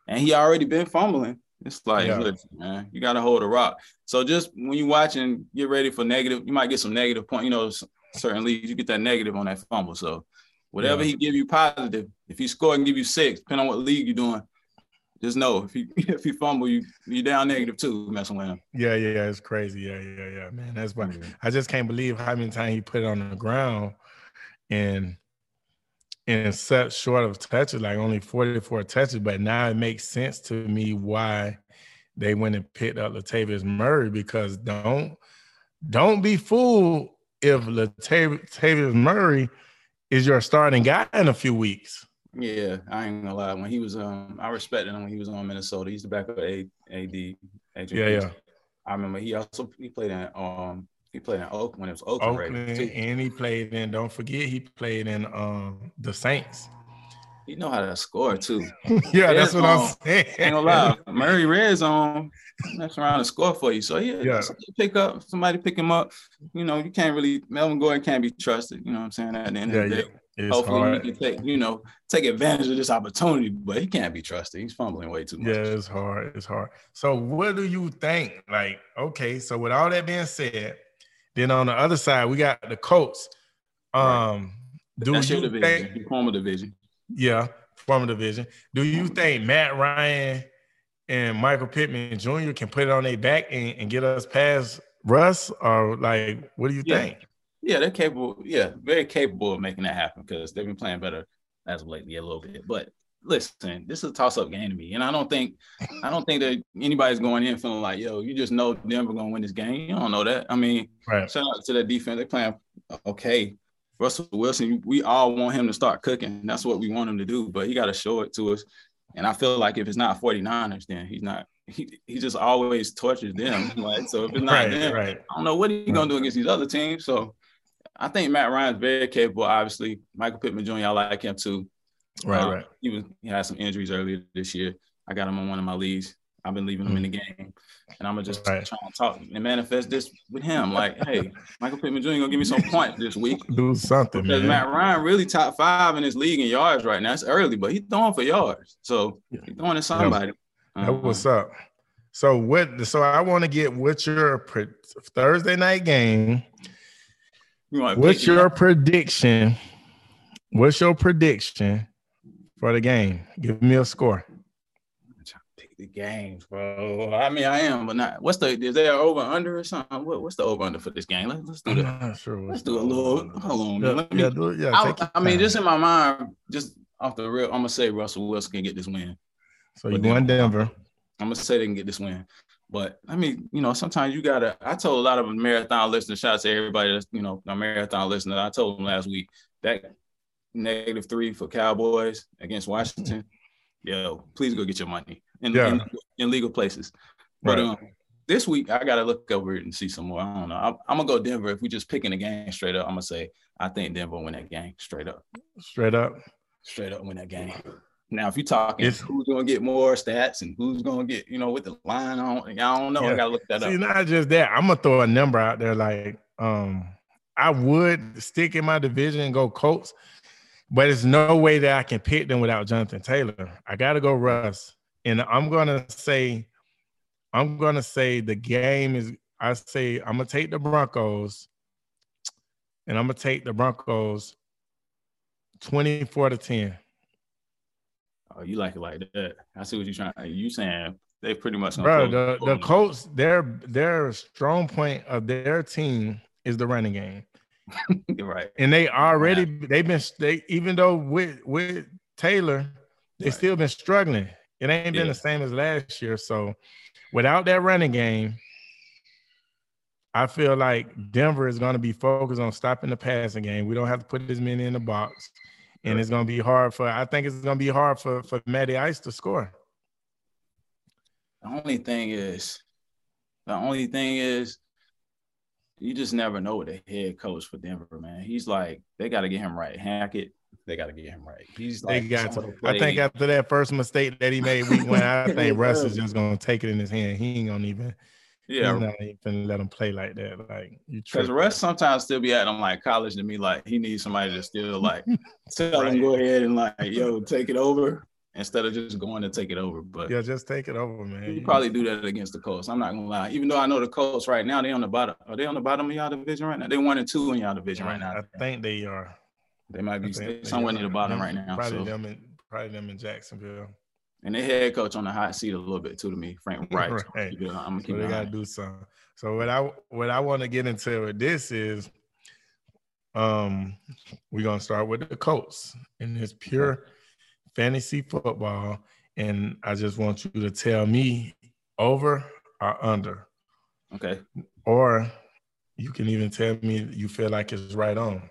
and 0.07 0.19
he 0.19 0.33
already 0.33 0.65
been 0.65 0.87
fumbling, 0.87 1.39
it's 1.65 1.87
like, 1.87 2.07
yeah. 2.07 2.19
listen, 2.19 2.49
man, 2.57 2.89
you 2.93 3.01
got 3.01 3.13
to 3.13 3.21
hold 3.21 3.43
a 3.43 3.47
rock. 3.47 3.79
So 4.07 4.25
just 4.25 4.51
when 4.55 4.73
you 4.73 4.87
watch 4.87 5.17
and 5.17 5.45
get 5.55 5.69
ready 5.69 5.91
for 5.91 6.05
negative, 6.05 6.45
you 6.47 6.53
might 6.53 6.71
get 6.71 6.81
some 6.81 6.95
negative 6.95 7.29
point. 7.29 7.45
You 7.45 7.51
know, 7.51 7.71
certain 8.15 8.43
leagues 8.45 8.71
you 8.71 8.75
get 8.75 8.87
that 8.87 9.01
negative 9.01 9.37
on 9.37 9.47
that 9.47 9.59
fumble. 9.69 9.95
So 9.95 10.25
whatever 10.71 11.03
yeah. 11.03 11.09
he 11.09 11.17
give 11.17 11.35
you 11.35 11.47
positive, 11.47 12.07
if 12.29 12.39
he 12.39 12.49
score 12.49 12.75
and 12.75 12.87
give 12.87 12.97
you 12.97 13.05
six, 13.05 13.41
depending 13.41 13.69
on 13.69 13.69
what 13.69 13.85
league 13.85 14.07
you're 14.07 14.15
doing, 14.15 14.43
just 15.21 15.37
know 15.37 15.65
if 15.65 15.73
he 15.73 15.87
if 15.97 16.25
he 16.25 16.33
fumble, 16.33 16.69
you 16.69 16.85
you 17.07 17.23
down 17.23 17.49
negative 17.49 17.77
two 17.77 18.11
messing 18.11 18.37
with 18.37 18.47
him. 18.47 18.61
Yeah, 18.73 18.95
yeah, 18.95 19.25
it's 19.25 19.41
crazy. 19.41 19.83
Yeah, 19.83 20.01
yeah, 20.01 20.29
yeah, 20.29 20.51
man. 20.51 20.75
That's 20.75 20.95
why 20.95 21.07
mm-hmm. 21.07 21.31
I 21.43 21.51
just 21.51 21.69
can't 21.69 21.89
believe 21.89 22.19
how 22.19 22.35
many 22.35 22.51
times 22.51 22.75
he 22.75 22.81
put 22.81 23.03
it 23.03 23.07
on 23.07 23.31
the 23.31 23.37
ground 23.37 23.95
and 24.71 25.17
and 26.27 26.55
set 26.55 26.93
short 26.93 27.25
of 27.25 27.39
touches, 27.39 27.81
like 27.81 27.97
only 27.97 28.21
44 28.21 28.85
touches. 28.85 29.19
But 29.19 29.41
now 29.41 29.71
it 29.71 29.77
makes 29.77 30.09
sense 30.09 30.41
to 30.41 30.55
me 30.55 30.93
why 30.93 31.59
they 32.17 32.35
went 32.35 32.55
and 32.55 32.71
picked 32.75 32.99
up 32.99 33.13
Latavius 33.13 33.65
Murray 33.65 34.11
because 34.11 34.57
don't 34.59 35.17
don't 35.89 36.21
be 36.21 36.37
fooled 36.37 37.09
if 37.41 37.63
Latavius 37.63 38.95
Murray 38.95 39.49
is 40.11 40.27
your 40.27 40.41
starting 40.41 40.83
guy 40.83 41.07
in 41.15 41.29
a 41.29 41.35
few 41.35 41.55
weeks. 41.55 42.07
Yeah, 42.35 42.77
I 42.91 43.07
ain't 43.07 43.23
gonna 43.23 43.35
lie. 43.35 43.55
When 43.55 43.71
he 43.71 43.79
was 43.79 43.97
um, 43.97 44.39
I 44.41 44.49
respected 44.51 44.95
him 44.95 45.03
when 45.03 45.13
he 45.13 45.19
was 45.19 45.29
on 45.29 45.47
Minnesota. 45.47 45.91
He's 45.91 46.03
the 46.03 46.09
backup 46.09 46.39
A 46.39 46.67
AD. 46.91 47.37
AD 47.77 47.91
yeah, 47.91 48.09
yeah. 48.09 48.31
I 48.87 48.93
remember 48.93 49.19
he 49.19 49.35
also 49.35 49.71
he 49.79 49.89
played 49.89 50.11
in 50.11 50.29
um 50.35 50.89
he 51.13 51.21
played 51.21 51.41
in 51.41 51.47
Oakland 51.51 51.81
when 51.81 51.89
it 51.89 51.93
was 51.93 52.03
Oakland, 52.07 52.39
Oakland 52.39 52.81
and 52.81 53.21
he 53.21 53.31
played 53.31 53.73
in. 53.73 53.91
Don't 53.91 54.13
forget 54.13 54.49
he 54.49 54.61
played 54.61 55.07
in 55.07 55.27
um 55.27 55.93
the 55.99 56.13
Saints. 56.13 56.69
He 57.47 57.57
know 57.57 57.71
how 57.71 57.81
to 57.81 57.97
score 57.97 58.37
too. 58.37 58.69
yeah, 59.13 59.33
that's 59.33 59.55
what 59.55 59.65
I'm 59.65 59.95
saying. 60.05 60.27
Ain't 60.39 60.53
gonna 60.53 60.61
lie, 60.61 60.97
Murray 61.11 61.47
Red 61.47 61.79
Zone, 61.79 62.31
that's 62.77 62.99
around 62.99 63.21
to 63.21 63.25
score 63.25 63.55
for 63.55 63.73
you. 63.73 63.81
So 63.81 63.97
yeah, 63.97 64.21
yeah. 64.21 64.43
pick 64.79 64.97
up 64.97 65.23
somebody, 65.23 65.57
pick 65.57 65.79
him 65.79 65.91
up. 65.91 66.13
You 66.53 66.65
know, 66.65 66.77
you 66.77 66.91
can't 66.91 67.15
really 67.15 67.43
Melvin 67.49 67.79
Gordon 67.79 68.03
can't 68.03 68.23
be 68.23 68.31
trusted. 68.31 68.85
You 68.85 68.93
know 68.93 68.99
what 68.99 69.05
I'm 69.07 69.13
saying? 69.13 69.35
At 69.35 69.55
the 69.55 69.61
end 69.61 69.73
yeah, 69.73 69.79
of 69.81 69.91
the 69.91 69.97
day. 69.97 70.03
Yeah. 70.03 70.19
Hopefully 70.41 70.79
hard. 70.79 71.05
he 71.05 71.13
can 71.13 71.21
take, 71.21 71.45
you 71.45 71.57
know, 71.57 71.83
take 72.09 72.25
advantage 72.25 72.69
of 72.69 72.77
this 72.77 72.91
opportunity, 72.91 73.49
but 73.49 73.79
he 73.79 73.87
can't 73.87 74.15
be 74.15 74.23
trusted. 74.23 74.61
He's 74.61 74.73
fumbling 74.73 75.11
way 75.11 75.25
too 75.25 75.39
much. 75.39 75.49
Yeah, 75.49 75.63
it's 75.63 75.89
hard. 75.89 76.37
It's 76.37 76.47
hard. 76.47 76.71
So 76.93 77.15
what 77.17 77.57
do 77.57 77.65
you 77.65 77.91
think? 77.91 78.45
Like, 78.51 78.79
okay, 78.97 79.41
so 79.41 79.59
with 79.59 79.73
all 79.73 79.91
that 79.91 80.07
being 80.07 80.27
said, 80.27 80.77
then 81.35 81.51
on 81.51 81.67
the 81.67 81.73
other 81.73 81.97
side, 81.97 82.27
we 82.27 82.37
got 82.37 82.69
the 82.69 82.77
Colts. 82.77 83.29
Um, 83.93 84.03
right. 84.03 84.51
do 85.01 85.13
That's 85.13 85.29
you 85.29 85.39
your 85.39 85.51
division, 85.51 85.93
think, 85.93 86.09
former 86.09 86.31
division. 86.31 86.77
Yeah, 87.09 87.49
former 87.75 88.07
division. 88.07 88.47
Do 88.75 88.85
you 88.85 89.09
think 89.09 89.45
Matt 89.45 89.77
Ryan 89.77 90.45
and 91.09 91.39
Michael 91.39 91.67
Pittman 91.67 92.19
Jr. 92.19 92.53
can 92.53 92.69
put 92.69 92.85
it 92.85 92.91
on 92.91 93.05
their 93.05 93.17
back 93.17 93.47
and, 93.51 93.77
and 93.79 93.91
get 93.91 94.05
us 94.05 94.25
past 94.25 94.81
Russ? 95.05 95.51
Or 95.61 95.97
like, 95.97 96.51
what 96.57 96.69
do 96.69 96.75
you 96.75 96.83
yeah. 96.87 96.99
think? 96.99 97.28
Yeah, 97.63 97.79
they're 97.81 97.91
capable. 97.91 98.41
Yeah, 98.45 98.71
very 98.83 99.05
capable 99.05 99.53
of 99.53 99.61
making 99.61 99.85
that 99.85 99.95
happen 99.95 100.23
because 100.27 100.53
they've 100.53 100.67
been 100.67 100.77
playing 100.77 101.01
better 101.01 101.27
as 101.67 101.83
of 101.83 101.89
lately 101.89 102.17
a 102.17 102.23
little 102.23 102.41
bit. 102.41 102.67
But 102.67 102.91
listen, 103.23 103.85
this 103.87 104.05
is 104.05 104.11
a 104.11 104.13
toss-up 104.13 104.51
game 104.51 104.71
to 104.71 104.77
me, 104.77 104.95
and 104.95 105.03
I 105.03 105.11
don't 105.11 105.29
think 105.29 105.57
I 106.03 106.11
don't 106.11 106.25
think 106.25 106.41
that 106.41 106.63
anybody's 106.81 107.21
going 107.21 107.47
in 107.47 107.59
feeling 107.59 107.83
like, 107.83 107.99
yo, 107.99 108.21
you 108.21 108.35
just 108.35 108.53
know 108.53 108.75
Denver 108.75 109.13
going 109.13 109.27
to 109.27 109.33
win 109.33 109.43
this 109.43 109.53
game. 109.53 109.89
You 109.89 109.97
don't 109.97 110.11
know 110.11 110.25
that. 110.25 110.47
I 110.49 110.57
mean, 110.57 110.89
right. 111.07 111.31
shout 111.31 111.45
out 111.45 111.65
to 111.65 111.73
that 111.75 111.89
defense. 111.89 112.17
They're 112.17 112.27
playing 112.27 112.55
okay. 113.07 113.57
Russell 114.01 114.29
Wilson, 114.33 114.81
we 114.87 115.03
all 115.03 115.35
want 115.35 115.57
him 115.57 115.67
to 115.67 115.73
start 115.73 116.03
cooking. 116.03 116.43
That's 116.47 116.65
what 116.65 116.79
we 116.79 116.91
want 116.91 117.11
him 117.11 117.19
to 117.19 117.25
do, 117.25 117.49
but 117.49 117.67
he 117.67 117.75
got 117.75 117.87
to 117.87 117.93
show 117.93 118.21
it 118.21 118.33
to 118.35 118.53
us. 118.53 118.65
And 119.17 119.27
I 119.27 119.33
feel 119.33 119.59
like 119.59 119.77
if 119.77 119.89
it's 119.89 119.97
not 119.97 120.21
49ers, 120.21 120.87
then 120.87 121.07
he's 121.07 121.23
not. 121.23 121.47
He, 121.67 121.99
he 122.07 122.19
just 122.19 122.37
always 122.37 122.95
tortures 122.95 123.35
them. 123.35 123.73
Like 123.77 124.09
so, 124.09 124.25
if 124.25 124.33
it's 124.33 124.41
not 124.41 124.53
right, 124.53 124.71
them, 124.71 124.95
right. 124.95 125.19
I 125.31 125.35
don't 125.35 125.45
know 125.45 125.57
what 125.57 125.71
he's 125.71 125.91
gonna 125.91 126.09
do 126.09 126.17
against 126.17 126.37
these 126.37 126.47
other 126.47 126.67
teams. 126.67 127.05
So 127.05 127.35
I 127.99 128.09
think 128.09 128.31
Matt 128.31 128.51
Ryan's 128.51 128.79
very 128.79 129.09
capable. 129.09 129.45
Obviously, 129.45 130.01
Michael 130.15 130.39
Pittman 130.39 130.65
Jr. 130.65 130.73
I 130.73 130.89
like 130.91 131.23
him 131.23 131.35
too. 131.37 131.69
Right, 132.25 132.41
um, 132.41 132.51
right. 132.51 132.67
He 132.81 132.91
was 132.91 133.05
he 133.23 133.29
had 133.29 133.43
some 133.43 133.59
injuries 133.59 133.91
earlier 133.91 134.23
this 134.35 134.55
year. 134.55 134.75
I 135.09 135.15
got 135.15 135.29
him 135.29 135.39
on 135.39 135.49
one 135.49 135.59
of 135.59 135.65
my 135.65 135.75
leads. 135.75 136.15
I've 136.45 136.55
been 136.55 136.67
leaving 136.67 136.87
him 136.87 136.97
in 136.97 137.03
the 137.03 137.09
mm. 137.11 137.13
game, 137.13 137.53
and 137.99 138.09
I'm 138.09 138.15
gonna 138.15 138.23
just 138.23 138.47
right. 138.47 138.65
try 138.65 138.79
and 138.81 138.95
talk 138.95 139.21
and 139.21 139.43
manifest 139.43 139.91
this 139.91 140.11
with 140.31 140.43
him. 140.43 140.73
Like, 140.73 140.97
hey, 141.05 141.31
Michael 141.61 141.79
Pittman 141.79 142.03
Jr. 142.03 142.11
gonna 142.11 142.29
give 142.29 142.39
me 142.39 142.45
some 142.45 142.63
points 142.63 142.99
this 142.99 143.17
week. 143.17 143.41
Do 143.57 143.75
something, 143.75 144.23
because 144.23 144.43
man. 144.43 144.49
Matt 144.49 144.69
Ryan 144.69 145.03
really 145.03 145.27
top 145.27 145.57
five 145.57 145.97
in 145.97 146.03
his 146.03 146.17
league 146.17 146.41
in 146.41 146.47
yards 146.47 146.85
right 146.85 147.03
now. 147.03 147.13
It's 147.13 147.25
early, 147.25 147.57
but 147.57 147.73
he's 147.73 147.83
throwing 147.91 148.15
for 148.15 148.23
yards, 148.23 148.79
so 148.83 149.21
he's 149.31 149.41
throwing 149.57 149.75
to 149.75 149.83
somebody. 149.83 150.33
That, 150.75 150.81
uh-huh. 150.81 150.93
what's 150.93 151.27
up. 151.27 151.51
So 152.13 152.37
what? 152.37 152.87
So 152.87 153.03
I 153.03 153.21
want 153.21 153.45
to 153.45 153.49
get 153.49 153.73
what's 153.73 154.07
your 154.07 154.47
Thursday 155.15 155.57
night 155.57 155.85
game. 155.85 156.45
You 157.71 157.83
what's 157.83 158.27
your 158.27 158.49
prediction? 158.51 159.57
What's 160.51 160.81
your 160.81 160.95
prediction 160.95 161.87
for 162.59 162.73
the 162.73 162.81
game? 162.81 163.27
Give 163.41 163.61
me 163.61 163.75
a 163.75 163.85
score 163.85 164.25
the 165.79 165.87
games, 165.87 166.45
bro. 166.45 167.15
I 167.15 167.31
mean, 167.31 167.45
I 167.45 167.61
am, 167.61 167.87
but 167.87 167.95
not. 167.95 168.21
What's 168.21 168.39
the? 168.39 168.49
Is 168.49 168.75
there 168.75 168.93
over 168.93 169.21
under 169.21 169.59
or 169.59 169.65
something? 169.65 170.05
What, 170.05 170.23
what's 170.23 170.35
the 170.35 170.43
over 170.43 170.65
under 170.65 170.81
for 170.81 170.91
this 170.91 171.05
game? 171.05 171.29
Let, 171.29 171.49
us 171.49 171.63
do 171.63 171.83
that. 171.83 172.19
Sure 172.19 172.41
let's 172.41 172.63
do 172.63 172.79
a 172.79 172.81
little. 172.81 173.29
Hold 173.41 173.61
on. 173.61 173.81
Yeah, 173.81 173.91
Let 173.91 174.13
me, 174.13 174.23
yeah, 174.23 174.31
do 174.31 174.49
it. 174.49 174.59
Yeah, 174.59 174.73
I, 174.75 175.11
I 175.15 175.21
mean, 175.21 175.39
just 175.39 175.55
in 175.55 175.63
my 175.63 175.77
mind, 175.77 176.35
just 176.51 176.77
off 176.99 177.15
the 177.15 177.31
real, 177.31 177.47
I'm 177.47 177.53
gonna 177.53 177.69
say 177.69 177.91
Russell 177.91 178.29
Wilson 178.29 178.51
can 178.51 178.65
get 178.65 178.75
this 178.75 178.89
win. 178.89 179.17
So 179.77 179.89
you're 179.89 179.99
going 179.99 180.27
Denver? 180.27 180.69
I'm 181.21 181.27
gonna 181.27 181.37
say 181.37 181.59
they 181.59 181.65
can 181.67 181.75
get 181.75 181.87
this 181.87 182.01
win. 182.01 182.27
But 182.71 183.01
I 183.09 183.17
mean, 183.17 183.49
you 183.53 183.63
know, 183.63 183.73
sometimes 183.73 184.15
you 184.15 184.23
gotta. 184.23 184.57
I 184.61 184.75
told 184.75 184.99
a 184.99 185.03
lot 185.03 185.19
of 185.19 185.27
marathon 185.29 185.91
listeners, 185.91 186.19
shout 186.19 186.35
out 186.35 186.41
to 186.43 186.51
everybody 186.51 186.93
that's 186.93 187.07
you 187.13 187.23
know 187.23 187.43
a 187.47 187.57
marathon 187.57 188.09
listener. 188.09 188.39
I 188.39 188.51
told 188.51 188.79
them 188.79 188.85
last 188.85 189.07
week 189.09 189.29
that 189.63 189.83
negative 190.55 191.07
three 191.09 191.33
for 191.33 191.49
Cowboys 191.49 192.27
against 192.41 192.69
Washington. 192.69 193.25
Yo, 193.83 194.25
please 194.35 194.55
go 194.55 194.65
get 194.65 194.79
your 194.79 194.89
money 194.89 195.23
in, 195.41 195.53
yeah. 195.53 195.69
in, 195.69 195.81
in, 196.19 196.31
legal 196.31 196.51
places. 196.51 196.93
But 197.43 197.59
right. 197.59 197.67
um, 197.67 197.79
this 198.27 198.47
week 198.47 198.69
I 198.69 198.85
gotta 198.85 199.05
look 199.05 199.31
over 199.31 199.55
it 199.55 199.65
and 199.65 199.75
see 199.75 199.89
some 199.89 200.07
more. 200.07 200.21
I 200.21 200.41
don't 200.41 200.49
know. 200.51 200.57
I'm, 200.57 200.77
I'm, 200.89 200.97
gonna 200.99 201.09
go 201.09 201.19
Denver. 201.19 201.49
If 201.49 201.63
we 201.63 201.69
just 201.69 201.89
picking 201.89 202.11
the 202.11 202.17
game 202.19 202.53
straight 202.53 202.77
up, 202.77 202.87
I'm 202.87 202.93
gonna 202.93 203.03
say 203.03 203.31
I 203.59 203.69
think 203.69 203.95
Denver 203.95 204.19
win 204.19 204.35
that 204.35 204.51
game 204.51 204.75
straight 204.79 205.09
up. 205.09 205.25
Straight 205.59 205.95
up. 205.95 206.19
Straight 206.63 206.93
up 206.93 207.03
win 207.03 207.17
that 207.17 207.29
game. 207.29 207.55
Now, 208.11 208.29
if 208.29 208.37
you're 208.37 208.45
talking 208.45 208.87
it's, 208.87 209.01
who's 209.01 209.27
gonna 209.27 209.45
get 209.45 209.61
more 209.61 209.95
stats 209.95 210.41
and 210.41 210.55
who's 210.57 210.83
gonna 210.83 211.05
get, 211.05 211.29
you 211.29 211.39
know, 211.39 211.51
with 211.51 211.65
the 211.65 211.79
line 211.85 212.19
on, 212.19 212.49
I 212.49 212.55
don't 212.55 212.93
know. 212.93 213.03
Yeah. 213.03 213.13
I 213.13 213.17
gotta 213.17 213.31
look 213.31 213.43
that 213.49 213.63
up. 213.63 213.69
see, 213.69 213.75
up. 213.75 213.81
Not 213.81 214.07
just 214.07 214.29
that. 214.31 214.51
I'm 214.51 214.63
gonna 214.63 214.77
throw 214.77 215.03
a 215.03 215.07
number 215.07 215.39
out 215.39 215.59
there. 215.59 215.75
Like, 215.75 216.19
um, 216.39 216.87
I 217.37 217.51
would 217.51 218.23
stick 218.23 218.55
in 218.55 218.65
my 218.65 218.79
division 218.79 219.21
and 219.21 219.35
go 219.35 219.51
Colts, 219.51 219.93
but 220.71 220.85
there's 220.85 221.05
no 221.05 221.37
way 221.37 221.59
that 221.59 221.77
I 221.77 221.83
can 221.83 222.01
pick 222.01 222.29
them 222.29 222.41
without 222.41 222.67
Jonathan 222.67 223.03
Taylor. 223.03 223.53
I 223.67 223.77
gotta 223.77 224.01
go 224.01 224.15
Russ 224.15 224.75
and 225.09 225.23
I'm 225.23 225.49
gonna 225.49 225.85
say, 225.89 226.47
I'm 227.33 227.59
gonna 227.59 227.83
say 227.83 228.21
the 228.21 228.35
game 228.35 228.95
is. 228.95 229.13
I 229.41 229.53
say 229.55 230.01
I'm 230.01 230.17
gonna 230.17 230.27
take 230.27 230.51
the 230.51 230.59
Broncos, 230.59 231.49
and 232.87 232.99
I'm 232.99 233.05
gonna 233.05 233.15
take 233.15 233.45
the 233.45 233.53
Broncos 233.53 234.37
24 235.61 236.31
to 236.31 236.37
10. 236.37 236.79
Oh, 238.37 238.43
you 238.43 238.57
like 238.57 238.77
it 238.77 238.81
like 238.81 239.01
that? 239.15 239.37
I 239.57 239.63
see 239.63 239.77
what 239.77 239.87
you're 239.87 239.95
trying. 239.95 240.13
You 240.27 240.51
saying 240.51 240.97
they 241.23 241.35
pretty 241.35 241.59
much 241.59 241.77
bro. 241.77 242.09
The 242.09 242.39
the 242.45 242.59
Colts, 242.59 243.09
their 243.15 243.43
their 243.67 244.13
strong 244.13 244.69
point 244.69 245.05
of 245.07 245.27
their 245.27 245.63
team 245.63 246.21
is 246.45 246.57
the 246.57 246.67
running 246.67 246.93
game. 246.93 247.25
right. 248.21 248.51
And 248.59 248.73
they 248.73 248.89
already 248.89 249.43
yeah. 249.43 249.67
they've 249.69 249.87
been 249.87 250.01
they 250.19 250.43
even 250.49 250.77
though 250.77 250.97
with 250.97 251.41
with 251.45 251.87
Taylor, 252.17 252.71
they 253.19 253.27
right. 253.27 253.35
still 253.35 253.57
been 253.57 253.69
struggling. 253.69 254.29
It 254.61 254.71
ain't 254.71 254.95
been 254.95 255.09
the 255.09 255.15
same 255.15 255.43
as 255.43 255.53
last 255.53 256.03
year. 256.03 256.17
So 256.17 256.55
without 257.13 257.45
that 257.45 257.63
running 257.63 257.93
game, 257.93 258.37
I 260.15 260.27
feel 260.27 260.57
like 260.57 260.89
Denver 261.13 261.47
is 261.47 261.59
going 261.59 261.75
to 261.75 261.79
be 261.79 261.93
focused 261.93 262.41
on 262.41 262.51
stopping 262.51 262.91
the 262.91 262.97
passing 262.97 263.45
game. 263.45 263.67
We 263.67 263.75
don't 263.75 263.87
have 263.87 264.01
to 264.01 264.07
put 264.07 264.29
as 264.31 264.41
many 264.41 264.65
in 264.65 264.73
the 264.73 264.81
box. 264.81 265.31
And 265.85 265.99
it's 265.99 266.11
going 266.11 266.27
to 266.27 266.33
be 266.33 266.41
hard 266.41 266.75
for, 266.75 266.89
I 266.89 267.05
think 267.05 267.27
it's 267.27 267.37
going 267.37 267.59
to 267.59 267.65
be 267.65 267.71
hard 267.71 267.99
for, 267.99 268.23
for 268.23 268.43
Matty 268.47 268.77
Ice 268.77 269.01
to 269.01 269.13
score. 269.13 269.53
The 271.43 271.49
only 271.49 271.79
thing 271.79 272.11
is, 272.11 272.63
the 273.47 273.55
only 273.55 273.87
thing 273.87 274.17
is, 274.17 274.59
you 275.81 275.95
just 275.95 276.13
never 276.13 276.41
know 276.41 276.57
with 276.57 276.69
the 276.69 276.83
head 276.93 277.19
coach 277.19 277.47
for 277.47 277.57
Denver, 277.57 277.87
man. 277.99 278.23
He's 278.23 278.49
like, 278.49 278.83
they 278.99 279.09
got 279.09 279.23
to 279.23 279.29
get 279.29 279.41
him 279.41 279.57
right. 279.57 279.79
Hackett, 279.79 280.33
they 280.67 280.77
got 280.77 280.87
to 280.87 280.93
get 280.93 281.07
him 281.07 281.27
right. 281.27 281.47
He's 281.57 281.85
like, 281.85 282.03
they 282.03 282.09
got 282.09 282.33
to. 282.33 282.53
I 282.65 282.79
think 282.79 282.99
after 282.99 283.27
that 283.27 283.49
first 283.49 283.73
mistake 283.73 284.19
that 284.19 284.33
he 284.33 284.41
made 284.41 284.69
week 284.69 284.87
one, 284.87 285.03
I 285.03 285.27
think 285.33 285.57
Russ 285.57 285.83
is 285.83 285.97
just 285.97 286.15
gonna 286.15 286.37
take 286.37 286.65
it 286.65 286.71
in 286.71 286.79
his 286.79 286.91
hand. 286.91 287.17
He 287.19 287.39
ain't 287.39 287.49
gonna 287.49 287.67
even. 287.67 287.95
Yeah, 288.49 288.73
he's 288.73 288.81
not 288.81 288.95
even 289.01 289.47
let 289.47 289.61
him 289.61 289.69
play 289.69 289.93
like 289.93 290.15
that. 290.15 290.49
Like 290.49 290.81
you, 290.87 291.03
because 291.03 291.29
Russ 291.29 291.57
sometimes 291.57 292.05
still 292.05 292.19
be 292.19 292.33
acting 292.33 292.59
like 292.59 292.83
college 292.83 293.15
to 293.17 293.23
me. 293.23 293.37
Like 293.37 293.67
he 293.69 293.79
needs 293.79 294.03
somebody 294.03 294.33
to 294.33 294.43
still 294.43 294.81
like 294.83 295.05
tell 295.55 295.83
right. 295.83 295.93
him 295.93 296.01
go 296.01 296.15
ahead 296.15 296.43
and 296.43 296.57
like 296.57 296.75
yo 296.81 297.21
take 297.27 297.51
it 297.51 297.57
over 297.57 298.07
instead 298.35 298.65
of 298.65 298.73
just 298.73 298.99
going 298.99 299.21
to 299.23 299.29
take 299.29 299.51
it 299.51 299.59
over. 299.59 299.83
But 299.83 300.11
yeah, 300.11 300.23
just 300.23 300.49
take 300.49 300.69
it 300.69 300.77
over, 300.77 301.05
man. 301.05 301.35
You 301.35 301.43
probably 301.43 301.69
do 301.69 301.85
that 301.85 302.05
against 302.07 302.33
the 302.33 302.39
Colts. 302.39 302.69
I'm 302.69 302.79
not 302.79 302.93
gonna 302.93 303.07
lie. 303.07 303.31
Even 303.31 303.49
though 303.49 303.59
I 303.59 303.67
know 303.67 303.81
the 303.81 303.89
Colts 303.89 304.27
right 304.29 304.47
now, 304.47 304.63
they 304.63 304.73
on 304.73 304.81
the 304.81 304.89
bottom. 304.89 305.17
Are 305.27 305.37
they 305.37 305.45
on 305.45 305.55
the 305.55 305.61
bottom 305.61 305.91
of 305.91 305.95
y'all 305.95 306.09
division 306.09 306.47
right 306.47 306.59
now? 306.59 306.69
They 306.69 306.79
one 306.79 306.97
and 306.97 307.07
two 307.07 307.33
in 307.33 307.41
y'all 307.41 307.55
division 307.55 307.85
right 307.85 308.01
now. 308.01 308.13
I 308.17 308.39
think 308.39 308.63
they 308.63 308.87
are. 308.87 309.15
They 309.69 309.83
might 309.83 309.99
be 309.99 310.13
somewhere 310.45 310.73
near 310.73 310.85
the 310.85 310.89
bottom 310.89 311.21
right 311.21 311.35
now. 311.35 311.55
Probably 311.55 311.79
so. 311.79 311.85
them 311.85 312.07
in 312.07 312.23
probably 312.49 312.69
them 312.69 312.89
in 312.89 312.97
Jacksonville. 312.97 313.69
And 314.25 314.35
the 314.35 314.43
head 314.43 314.75
coach 314.75 314.97
on 314.97 315.05
the 315.05 315.13
hot 315.13 315.37
seat 315.37 315.55
a 315.55 315.59
little 315.59 315.79
bit 315.79 315.99
too 315.99 316.11
to 316.11 316.17
me, 316.17 316.37
Frank 316.43 316.69
Reich. 316.73 316.91
right. 317.15 317.37
I'm 317.41 317.41
gonna 317.45 317.83
keep 317.83 317.97
so 317.97 318.03
they 318.03 318.09
gotta 318.09 318.27
do 318.27 318.45
something. 318.45 318.87
So 319.15 319.37
what 319.37 319.49
I 319.49 319.71
what 319.91 320.11
I 320.11 320.21
want 320.21 320.43
to 320.43 320.49
get 320.49 320.67
into 320.67 321.03
with 321.07 321.19
this 321.19 321.51
is 321.51 321.89
um 323.15 323.77
we're 324.31 324.45
gonna 324.45 324.61
start 324.61 324.89
with 324.89 325.09
the 325.09 325.17
Colts 325.17 325.77
and 326.01 326.17
it's 326.17 326.33
pure 326.33 326.85
fantasy 327.55 328.03
football. 328.03 328.79
And 329.17 329.57
I 329.65 329.75
just 329.75 329.99
want 329.99 330.25
you 330.25 330.31
to 330.43 330.51
tell 330.51 330.87
me 330.87 331.35
over 331.79 332.25
or 332.61 332.85
under. 332.85 333.27
Okay. 333.95 334.21
Or 334.65 335.11
you 335.77 335.91
can 335.91 336.09
even 336.09 336.31
tell 336.31 336.57
me 336.63 336.89
you 336.93 337.09
feel 337.09 337.31
like 337.31 337.53
it's 337.53 337.75
right 337.75 337.97
on. 337.97 338.31